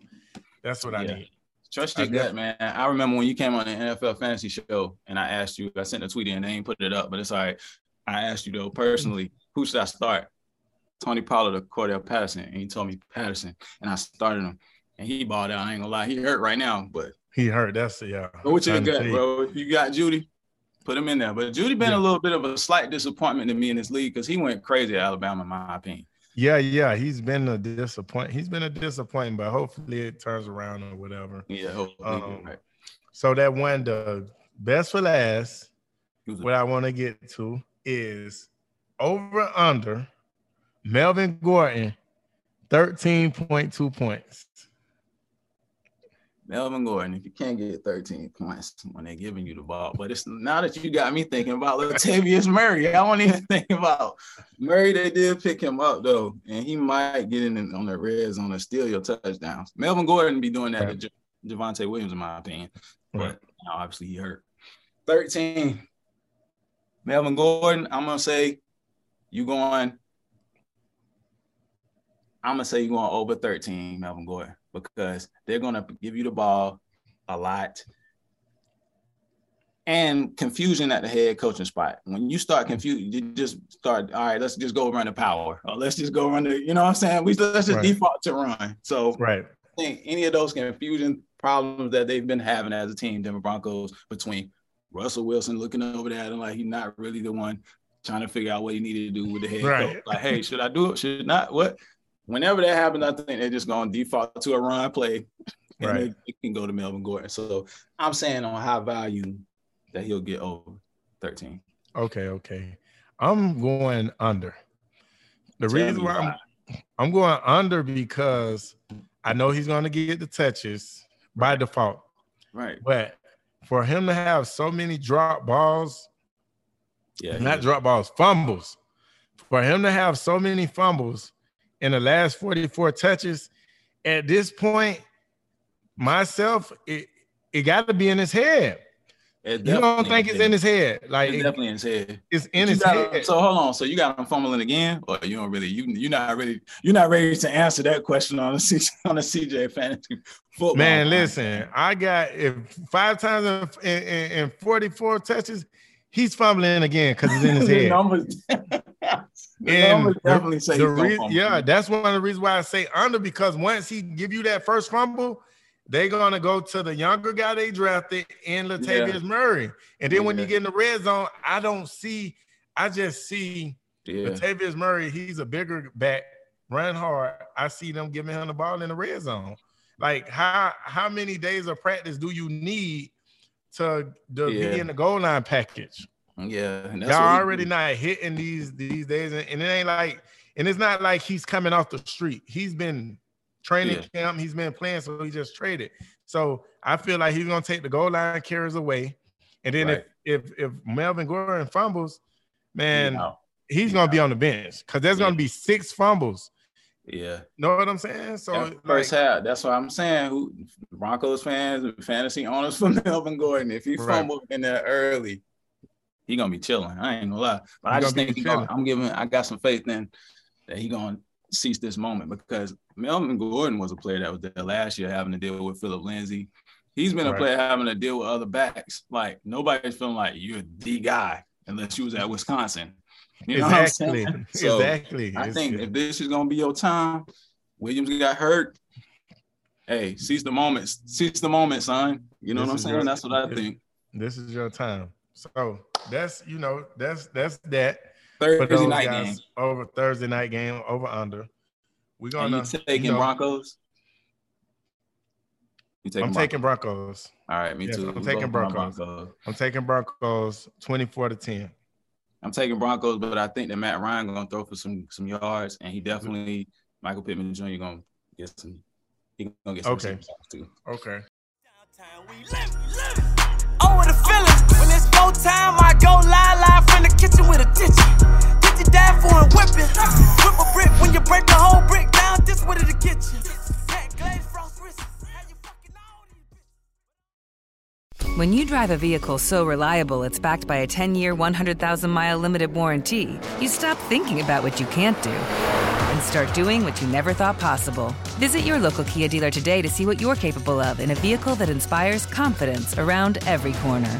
That's 0.64 0.84
what 0.84 0.96
I 0.96 1.06
need. 1.06 1.30
Trust 1.72 1.98
your 1.98 2.08
gut, 2.08 2.34
man. 2.34 2.56
I 2.60 2.88
remember 2.88 3.18
when 3.18 3.28
you 3.28 3.36
came 3.36 3.54
on 3.54 3.66
the 3.66 3.72
NFL 3.72 4.20
fantasy 4.20 4.48
show 4.50 4.98
and 5.08 5.20
I 5.20 5.28
asked 5.28 5.60
you, 5.60 5.72
I 5.76 5.84
sent 5.84 6.04
a 6.04 6.08
tweet 6.08 6.28
and 6.30 6.46
they 6.46 6.50
ain't 6.50 6.66
put 6.66 6.80
it 6.80 6.94
up, 6.94 7.10
but 7.12 7.20
it's 7.20 7.32
all 7.32 7.40
right. 7.40 7.60
I 8.08 8.22
asked 8.22 8.46
you 8.46 8.54
though 8.54 8.70
personally, 8.70 9.32
who 9.54 9.66
should 9.66 9.82
I 9.82 9.86
start? 9.86 10.28
Tony 11.04 11.22
Pollard 11.22 11.56
or 11.56 11.62
Cordarrelle 11.62 12.06
Patterson? 12.06 12.44
And 12.44 12.56
he 12.56 12.68
told 12.68 12.88
me 12.88 13.00
Patterson. 13.14 13.56
And 13.82 13.90
I 13.90 13.96
started 13.96 14.44
him. 14.44 14.60
And 14.98 15.08
he 15.08 15.26
balled 15.26 15.52
out. 15.52 15.68
I 15.68 15.74
ain't 15.74 15.82
gonna 15.82 15.92
lie. 15.92 16.08
He 16.08 16.16
hurt 16.16 16.40
right 16.40 16.58
now, 16.58 16.88
but 16.90 17.12
he 17.34 17.48
hurt. 17.48 17.74
That's 17.74 18.00
the, 18.00 18.08
yeah. 18.08 18.28
But 18.44 18.54
what 18.54 18.66
you 18.66 18.80
got, 18.80 19.04
bro? 19.04 19.50
You 19.54 19.70
got 19.70 19.92
Jeudy, 19.92 20.28
put 20.86 20.98
him 20.98 21.10
in 21.10 21.18
there. 21.18 21.34
But 21.34 21.54
Jeudy 21.54 21.78
been 21.78 21.92
yeah. 21.92 21.98
a 21.98 22.00
little 22.00 22.22
bit 22.22 22.32
of 22.32 22.46
a 22.46 22.58
slight 22.58 22.90
disappointment 22.90 23.50
to 23.50 23.56
me 23.56 23.72
in 23.72 23.76
this 23.76 23.92
league 23.92 24.14
because 24.14 24.28
he 24.28 24.38
went 24.38 24.64
crazy 24.64 24.96
at 24.96 25.04
Alabama, 25.04 25.42
in 25.42 25.50
my 25.50 25.76
opinion. 25.76 26.06
Yeah, 26.36 26.58
yeah, 26.58 26.96
he's 26.96 27.22
been 27.22 27.48
a 27.48 27.58
disappoint. 27.58 28.32
He's 28.32 28.50
been 28.50 28.64
a 28.64 28.70
disappointment, 28.70 29.38
but 29.38 29.52
hopefully 29.52 30.02
it 30.02 30.20
turns 30.20 30.48
around 30.48 30.84
or 30.84 30.96
whatever. 30.96 31.44
Yeah, 31.48 31.72
hopefully. 31.72 32.08
Um, 32.08 32.44
right. 32.44 32.60
So 33.14 33.34
that 33.34 33.54
one, 33.54 33.86
the 33.86 34.28
best 34.60 34.92
for 34.92 35.02
last, 35.02 35.70
what 36.26 36.54
I 36.54 36.64
want 36.64 36.86
to 36.86 36.92
get 36.92 37.30
to 37.32 37.62
is 37.86 38.50
over 39.00 39.50
under 39.56 40.08
Melvin 40.84 41.40
Gordon, 41.42 41.96
thirteen 42.70 43.32
point 43.32 43.72
two 43.72 43.90
points. 43.90 44.46
Melvin 46.48 46.86
Gordon, 46.86 47.16
if 47.16 47.26
you 47.26 47.32
can't 47.32 47.58
get 47.58 47.84
13 47.84 48.30
points 48.38 48.76
when 48.92 49.06
they're 49.06 49.16
giving 49.16 49.48
you 49.48 49.56
the 49.56 49.64
ball, 49.64 49.94
but 49.98 50.12
it's 50.12 50.28
now 50.28 50.62
that 50.62 50.76
you 50.78 50.92
got 50.92 51.12
me 51.12 51.24
thinking 51.24 51.54
about 51.54 51.80
Latavius 51.80 52.48
Murray. 52.48 52.94
I 52.94 53.02
won't 53.02 53.22
even 53.22 53.42
think 53.48 53.66
about 53.72 54.18
Murray. 54.60 54.94
They 54.94 55.10
did 55.10 55.42
pick 55.42 55.62
him 55.62 55.80
up 55.80 56.04
though, 56.04 56.36
and 56.48 56.64
he 56.64 56.76
might 56.76 57.30
get 57.30 57.44
in 57.44 57.58
on 57.74 57.86
the 57.88 57.98
red 57.98 58.34
zone 58.34 58.52
and 58.52 58.62
steal 58.62 58.88
your 58.88 59.02
touchdowns. 59.02 59.72
Melvin 59.76 60.06
Gordon 60.06 60.40
be 60.40 60.52
doing 60.52 60.74
that 60.74 60.86
right. 60.86 61.00
to 61.00 61.10
Javonte 61.48 61.90
Williams, 61.90 62.12
in 62.12 62.20
my 62.20 62.38
opinion, 62.38 62.70
but 63.12 63.20
right. 63.22 63.38
obviously 63.72 64.08
he 64.08 64.16
hurt. 64.16 64.44
13. 65.08 65.88
Melvin 67.06 67.36
Gordon, 67.36 67.88
I'm 67.92 68.06
gonna 68.06 68.20
say 68.20 68.60
you 69.30 69.46
going. 69.46 69.98
I'm 72.44 72.54
gonna 72.54 72.66
say 72.66 72.82
you're 72.82 72.96
going 72.96 73.10
over 73.12 73.34
13, 73.34 74.00
Melvin 74.00 74.26
Gordon, 74.26 74.56
because 74.82 75.28
they're 75.46 75.60
gonna 75.60 75.86
give 76.02 76.16
you 76.16 76.24
the 76.24 76.32
ball 76.32 76.80
a 77.28 77.38
lot. 77.38 77.84
And 79.88 80.36
confusion 80.36 80.92
at 80.92 81.04
the 81.04 81.08
head 81.08 81.38
coaching 81.38 81.66
spot. 81.66 82.00
When 82.06 82.28
you 82.28 82.40
start 82.40 82.66
confused, 82.68 83.14
you 83.14 83.22
just 83.34 83.58
start, 83.72 84.12
all 84.14 84.26
right, 84.26 84.42
let's 84.42 84.56
just 84.56 84.74
go 84.74 84.92
run 84.92 85.06
the 85.06 85.14
power. 85.14 85.62
Or 85.64 85.76
let's 85.76 85.96
just 85.96 86.12
go 86.12 86.28
run 86.30 86.44
the, 86.46 86.60
you 86.60 86.74
know 86.74 86.82
what 86.82 86.90
I'm 86.90 86.96
saying? 86.96 87.24
We 87.24 87.36
let's 87.36 87.68
just 87.68 87.78
right. 87.78 87.84
default 87.84 88.24
to 88.24 88.34
run. 88.34 88.78
So 88.82 89.16
right. 89.20 89.46
I 89.46 89.82
think 89.82 90.02
any 90.06 90.26
of 90.26 90.34
those 90.34 90.54
confusion 90.54 91.22
problems 91.38 91.92
that 91.92 92.08
they've 92.08 92.26
been 92.26 92.40
having 92.40 92.74
as 92.74 92.92
a 92.92 92.96
team, 92.96 93.22
Denver 93.22 93.40
Broncos, 93.40 93.94
between 94.10 94.52
Russell 94.92 95.26
Wilson 95.26 95.60
looking 95.60 95.84
over 95.84 96.10
there 96.10 96.24
and 96.24 96.40
like 96.40 96.56
he's 96.56 96.66
not 96.66 96.98
really 96.98 97.22
the 97.22 97.32
one 97.32 97.60
trying 98.04 98.22
to 98.22 98.28
figure 98.28 98.52
out 98.52 98.64
what 98.64 98.74
he 98.74 98.80
needed 98.80 99.14
to 99.14 99.24
do 99.24 99.32
with 99.32 99.44
the 99.44 99.48
head 99.48 99.64
right. 99.64 99.94
coach. 99.94 100.04
Like, 100.08 100.20
hey, 100.20 100.42
should 100.42 100.62
I 100.62 100.68
do 100.68 100.92
it? 100.92 100.98
Should 100.98 101.28
not? 101.28 101.54
What? 101.54 101.78
Whenever 102.26 102.62
that 102.62 102.76
happens, 102.76 103.04
I 103.04 103.12
think 103.14 103.40
they're 103.40 103.50
just 103.50 103.68
going 103.68 103.92
to 103.92 103.98
default 103.98 104.42
to 104.42 104.54
a 104.54 104.60
run 104.60 104.92
play, 104.92 105.26
and 105.80 105.90
right. 105.90 106.00
they, 106.00 106.08
they, 106.28 106.36
can 106.44 106.54
go 106.54 106.66
to 106.66 106.74
Melvin 106.74 107.04
Gordon. 107.04 107.30
So 107.30 107.68
I'm 108.00 108.14
saying 108.14 108.44
on 108.44 108.62
high 108.62 108.80
value 108.80 109.38
that 109.94 110.04
he'll 110.04 110.22
get 110.22 110.40
over 110.40 110.72
13. 111.22 111.62
Okay, 111.96 112.28
okay. 112.28 112.78
I'm 113.20 113.62
going 113.62 114.12
under. 114.20 114.56
The 115.60 115.68
Tell 115.68 115.76
reason 115.76 116.04
why, 116.04 116.20
why 116.20 116.36
I'm, 116.68 116.78
I'm 116.98 117.12
going 117.12 117.40
under 117.46 117.84
because 117.84 118.76
I 119.24 119.34
know 119.34 119.52
he's 119.52 119.68
going 119.68 119.84
to 119.84 119.90
get 119.90 120.20
the 120.20 120.28
touches 120.28 121.06
by 121.36 121.56
default. 121.56 122.02
Right. 122.54 122.78
But 122.84 123.16
for 123.68 123.84
him 123.84 124.06
to 124.08 124.14
have 124.14 124.48
so 124.48 124.72
many 124.72 124.98
drop 124.98 125.46
balls, 125.46 126.10
yeah, 127.22 127.38
not 127.38 127.62
drop 127.62 127.84
balls, 127.84 128.12
fumbles, 128.18 128.78
for 129.50 129.64
him 129.64 129.82
to 129.84 129.92
have 129.92 130.18
so 130.18 130.40
many 130.40 130.66
fumbles 130.66 131.32
in 131.82 131.92
the 131.92 132.00
last 132.00 132.40
44 132.40 132.92
touches, 132.94 133.50
at 134.04 134.28
this 134.28 134.52
point, 134.52 135.02
myself, 135.98 136.72
it, 136.86 137.08
it 137.52 137.64
got 137.64 137.88
to 137.88 137.94
be 137.94 138.10
in 138.10 138.18
his 138.18 138.32
head. 138.32 138.80
You 139.46 139.60
don't 139.60 140.08
think 140.08 140.28
it's 140.28 140.40
in 140.40 140.52
his 140.52 140.64
head? 140.64 141.02
Like 141.08 141.30
it's 141.30 141.44
definitely 141.44 141.68
in 141.68 141.74
his 141.74 141.84
head. 141.84 142.22
It's 142.32 142.48
in 142.48 142.68
his 142.68 142.84
head. 142.84 143.24
So 143.26 143.40
hold 143.40 143.58
on. 143.58 143.74
So 143.76 143.86
you 143.86 143.96
got 143.96 144.18
him 144.18 144.26
fumbling 144.26 144.62
again, 144.62 145.02
or 145.08 145.20
you 145.22 145.36
don't 145.36 145.52
really? 145.52 145.68
You 145.68 145.86
you're 145.88 146.10
not 146.10 146.36
really 146.36 146.62
you're 146.82 146.96
not 146.96 147.12
ready 147.12 147.36
to 147.36 147.50
answer 147.50 147.84
that 147.84 148.04
question 148.04 148.40
on 148.40 148.56
a 148.56 148.58
CJ, 148.58 148.90
on 149.06 149.20
a 149.20 149.22
CJ 149.22 149.72
fantasy 149.72 150.18
football. 150.54 150.76
Man, 150.76 151.12
listen, 151.12 151.68
I 151.76 151.94
got 151.94 152.32
if 152.32 152.56
five 152.92 153.20
times 153.20 153.78
in, 153.84 154.04
in, 154.04 154.32
in 154.32 154.50
44 154.50 155.20
touches, 155.20 155.66
he's 156.10 156.34
fumbling 156.34 156.82
again 156.82 157.14
because 157.14 157.30
it's 157.36 157.46
in 157.46 157.56
his 157.58 158.48
head. 158.50 158.84
And 159.68 160.16
definitely 160.24 160.60
say 160.60 160.78
the 160.78 160.88
re- 160.88 161.20
yeah, 161.30 161.62
that's 161.62 161.90
one 161.90 162.06
of 162.06 162.14
the 162.14 162.22
reasons 162.22 162.42
why 162.42 162.58
I 162.58 162.62
say 162.62 162.88
under 162.94 163.20
because 163.20 163.56
once 163.56 163.90
he 163.90 164.02
give 164.02 164.34
you 164.34 164.44
that 164.44 164.66
first 164.66 164.92
fumble 164.92 165.42
they're 165.88 166.10
gonna 166.10 166.40
go 166.40 166.60
to 166.60 166.84
the 166.84 166.96
younger 166.96 167.32
guy 167.32 167.54
they 167.54 167.72
drafted 167.72 168.26
in 168.44 168.68
Latavius 168.68 169.22
yeah. 169.22 169.28
Murray. 169.28 169.72
And 170.00 170.12
then 170.12 170.22
yeah. 170.22 170.26
when 170.26 170.38
you 170.38 170.46
get 170.46 170.58
in 170.58 170.64
the 170.64 170.72
red 170.72 171.04
zone, 171.04 171.28
I 171.46 171.60
don't 171.60 171.88
see, 171.88 172.36
I 172.76 172.90
just 172.90 173.28
see 173.28 173.78
yeah. 174.06 174.30
Latavius 174.30 174.76
Murray, 174.76 175.12
he's 175.12 175.40
a 175.40 175.46
bigger 175.46 175.92
back, 175.96 176.24
run 176.70 176.96
hard. 176.96 177.34
I 177.56 177.68
see 177.68 177.92
them 177.92 178.10
giving 178.10 178.36
him 178.36 178.48
the 178.48 178.54
ball 178.54 178.82
in 178.82 178.90
the 178.90 178.96
red 178.96 179.22
zone. 179.22 179.56
Like 180.00 180.28
how 180.28 180.74
how 180.84 181.08
many 181.08 181.38
days 181.38 181.68
of 181.68 181.80
practice 181.82 182.18
do 182.18 182.32
you 182.32 182.50
need 182.50 183.12
to, 183.76 184.12
to 184.36 184.52
yeah. 184.52 184.72
be 184.72 184.80
in 184.80 184.88
the 184.88 184.94
goal 184.94 185.20
line 185.20 185.44
package? 185.44 186.08
Yeah, 186.38 186.94
y'all 186.96 187.40
already 187.40 187.66
not 187.66 187.94
hitting 187.94 188.36
these 188.36 188.74
these 188.74 189.06
days, 189.06 189.32
and 189.32 189.62
it 189.62 189.66
ain't 189.66 189.88
like, 189.88 190.22
and 190.58 190.68
it's 190.68 190.80
not 190.80 191.02
like 191.02 191.22
he's 191.22 191.46
coming 191.46 191.72
off 191.72 191.90
the 191.90 192.00
street. 192.00 192.44
He's 192.46 192.74
been 192.74 193.18
training 193.64 194.04
yeah. 194.14 194.22
camp. 194.22 194.40
He's 194.40 194.54
been 194.54 194.74
playing, 194.74 195.02
so 195.02 195.22
he 195.24 195.32
just 195.32 195.56
traded. 195.56 195.92
So 196.26 196.66
I 196.84 196.98
feel 196.98 197.20
like 197.20 197.36
he's 197.36 197.46
gonna 197.46 197.62
take 197.62 197.84
the 197.84 197.90
goal 197.90 198.12
line 198.12 198.42
carries 198.42 198.76
away. 198.76 199.18
And 199.64 199.74
then 199.74 199.88
right. 199.88 200.06
if, 200.26 200.52
if 200.52 200.60
if 200.60 200.72
Melvin 200.86 201.26
Gordon 201.26 201.68
fumbles, 201.68 202.20
man, 202.74 203.18
he's 203.70 203.94
gonna 203.94 204.12
be 204.12 204.20
on 204.20 204.30
the 204.30 204.36
bench 204.36 204.86
because 204.86 205.02
there's 205.02 205.20
yeah. 205.20 205.26
gonna 205.26 205.36
be 205.36 205.48
six 205.48 205.92
fumbles. 205.92 206.52
Yeah. 207.08 207.42
Know 207.58 207.78
what 207.78 207.88
I'm 207.88 207.98
saying? 207.98 208.38
So 208.38 208.54
yeah, 208.54 208.74
first 208.86 209.12
like, 209.12 209.22
half, 209.22 209.44
that's 209.44 209.64
what 209.64 209.74
I'm 209.74 209.90
saying. 209.90 210.30
Who 210.30 210.54
Broncos 210.92 211.44
fans, 211.44 211.94
fantasy 212.06 212.46
owners 212.48 212.78
for 212.80 212.90
Melvin 212.90 213.38
Gordon, 213.38 213.72
if 213.72 213.86
he 213.86 213.96
right. 213.96 214.08
fumbled 214.08 214.48
in 214.50 214.62
there 214.62 214.84
early, 214.86 215.44
he 216.28 216.36
gonna 216.36 216.52
be 216.52 216.60
chilling. 216.60 216.98
I 216.98 217.18
ain't 217.20 217.30
gonna 217.30 217.42
lie. 217.42 217.62
But 217.82 217.92
he 217.92 217.98
I 217.98 218.00
just 218.02 218.16
think 218.16 218.44
gonna, 218.44 218.68
I'm 218.70 218.84
giving 218.84 219.10
I 219.10 219.26
got 219.26 219.46
some 219.46 219.60
faith 219.60 219.88
in 219.88 220.10
that 220.68 220.78
he 220.78 220.90
gonna 220.90 221.18
seize 221.52 221.80
this 221.80 221.98
moment 221.98 222.30
because 222.30 222.76
Melvin 222.96 223.38
Gordon 223.38 223.78
was 223.80 223.92
a 223.92 223.96
player 223.96 224.20
that 224.20 224.32
was 224.32 224.42
there 224.42 224.64
last 224.64 224.98
year 224.98 225.10
having 225.10 225.34
to 225.34 225.38
deal 225.38 225.64
with 225.64 225.80
Phillip 225.80 226.04
Lindsay. 226.04 226.50
He's 226.96 227.14
been 227.14 227.28
a 227.28 227.34
player 227.34 227.58
having 227.58 227.88
to 227.88 227.96
deal 227.96 228.20
with 228.20 228.28
other 228.28 228.46
backs. 228.46 229.04
Like 229.10 229.40
nobody's 229.44 229.98
feeling 229.98 230.16
like 230.16 230.34
you're 230.36 230.64
the 230.78 231.00
guy 231.00 231.44
unless 231.68 231.98
you 231.98 232.06
was 232.06 232.16
at 232.16 232.30
Wisconsin. 232.30 232.94
You 233.48 233.60
know 233.60 233.68
exactly. 233.68 234.24
what 234.24 234.34
I'm 234.34 234.34
saying? 234.34 234.48
So 234.54 234.80
exactly. 234.80 235.34
I 235.36 235.52
think 235.52 235.80
if 235.80 235.92
this 235.92 236.22
is 236.22 236.28
gonna 236.28 236.50
be 236.50 236.56
your 236.56 236.74
time, 236.74 237.26
Williams 237.78 238.10
got 238.18 238.38
hurt. 238.38 238.78
Hey, 239.88 240.16
seize 240.16 240.44
the 240.44 240.52
moment. 240.52 240.90
Seize 241.06 241.42
the 241.42 241.50
moment, 241.50 241.84
son. 241.84 242.24
You 242.42 242.54
know 242.54 242.62
this 242.62 242.68
what 242.68 242.74
I'm 242.74 242.78
saying? 242.80 242.96
Your, 242.96 243.04
that's 243.04 243.24
what 243.24 243.34
I 243.34 243.54
think. 243.54 243.80
This 244.14 244.38
is 244.38 244.54
your 244.54 244.70
time. 244.70 245.10
So 245.36 245.80
that's 246.10 246.44
you 246.48 246.58
know 246.58 246.86
that's 246.98 247.28
that's 247.28 247.58
that. 247.66 248.00
Thursday 248.40 248.88
night 248.88 249.10
game 249.10 249.36
over 249.58 249.86
Thursday 249.86 250.28
night 250.28 250.52
game 250.52 250.82
over 250.88 251.08
under. 251.08 251.48
We're 252.20 252.30
gonna 252.30 252.58
and 252.58 252.74
you 252.74 252.80
taking 252.80 253.06
you 253.06 253.12
know, 253.12 253.18
Broncos. 253.18 253.78
You 256.04 256.12
taking 256.12 256.28
I'm 256.28 256.34
Broncos? 256.34 256.44
taking 256.44 256.62
Broncos. 256.62 257.32
All 257.50 257.60
right, 257.60 257.78
me 257.78 257.88
yes, 257.88 257.98
too. 257.98 258.10
I'm 258.10 258.24
taking 258.24 258.52
Broncos. 258.52 258.96
Broncos. 258.96 259.30
I'm 259.46 259.54
taking 259.54 259.82
Broncos 259.82 260.70
24 260.82 261.30
to 261.30 261.36
10. 261.36 261.72
I'm 262.44 262.52
taking 262.52 262.80
Broncos, 262.80 263.18
but 263.18 263.38
I 263.38 263.48
think 263.48 263.70
that 263.70 263.78
Matt 263.78 264.00
Ryan 264.00 264.28
gonna 264.28 264.48
throw 264.48 264.64
for 264.64 264.76
some 264.76 265.08
some 265.10 265.28
yards, 265.28 265.78
and 265.82 265.92
he 265.92 266.00
definitely 266.00 266.68
Michael 267.02 267.24
Pittman 267.24 267.54
Jr. 267.54 267.76
gonna 267.78 268.02
get 268.38 268.58
some. 268.58 268.80
He 269.38 269.52
gonna 269.66 269.76
get 269.76 269.84
some 269.84 269.94
okay. 269.94 270.18
too. 270.50 270.68
Okay. 270.88 271.20
Time, 275.32 275.76
I 275.80 275.94
go 276.00 276.20
live 276.24 276.60
live 276.60 276.84
from 276.90 277.04
the 277.04 277.14
kitchen 277.16 277.48
with 277.48 277.62
a 277.62 277.76
die 278.96 279.20
for 279.22 279.44
whipping. 279.56 279.90
Whip 280.44 280.58
a 280.60 280.66
brick 280.74 280.92
when 281.02 281.14
you 281.14 281.20
break 281.22 281.46
the 281.46 281.54
whole 281.54 281.86
brick 281.88 282.12
down. 282.12 282.40
This 282.46 282.64
get. 283.00 283.18
When 288.38 288.52
you 288.52 288.66
drive 288.66 288.92
a 288.92 288.98
vehicle 288.98 289.38
so 289.38 289.66
reliable 289.66 290.24
it's 290.24 290.40
backed 290.40 290.68
by 290.68 290.78
a 290.78 290.88
10 290.88 291.16
year, 291.16 291.34
100,000 291.34 292.10
mile 292.10 292.38
limited 292.38 292.74
warranty, 292.74 293.40
you 293.62 293.70
stop 293.70 293.98
thinking 294.10 294.42
about 294.42 294.62
what 294.62 294.78
you 294.78 294.86
can't 294.88 295.22
do 295.24 295.30
and 295.30 296.22
start 296.22 296.54
doing 296.54 296.84
what 296.84 297.02
you 297.02 297.08
never 297.08 297.34
thought 297.34 297.58
possible. 297.60 298.14
Visit 298.40 298.62
your 298.62 298.78
local 298.78 299.06
Kia 299.06 299.30
dealer 299.30 299.52
today 299.52 299.82
to 299.82 299.88
see 299.88 300.06
what 300.06 300.20
you're 300.20 300.36
capable 300.36 300.82
of 300.82 301.00
in 301.00 301.12
a 301.12 301.16
vehicle 301.16 301.56
that 301.56 301.70
inspires 301.70 302.26
confidence 302.26 302.98
around 302.98 303.38
every 303.48 303.74
corner. 303.74 304.20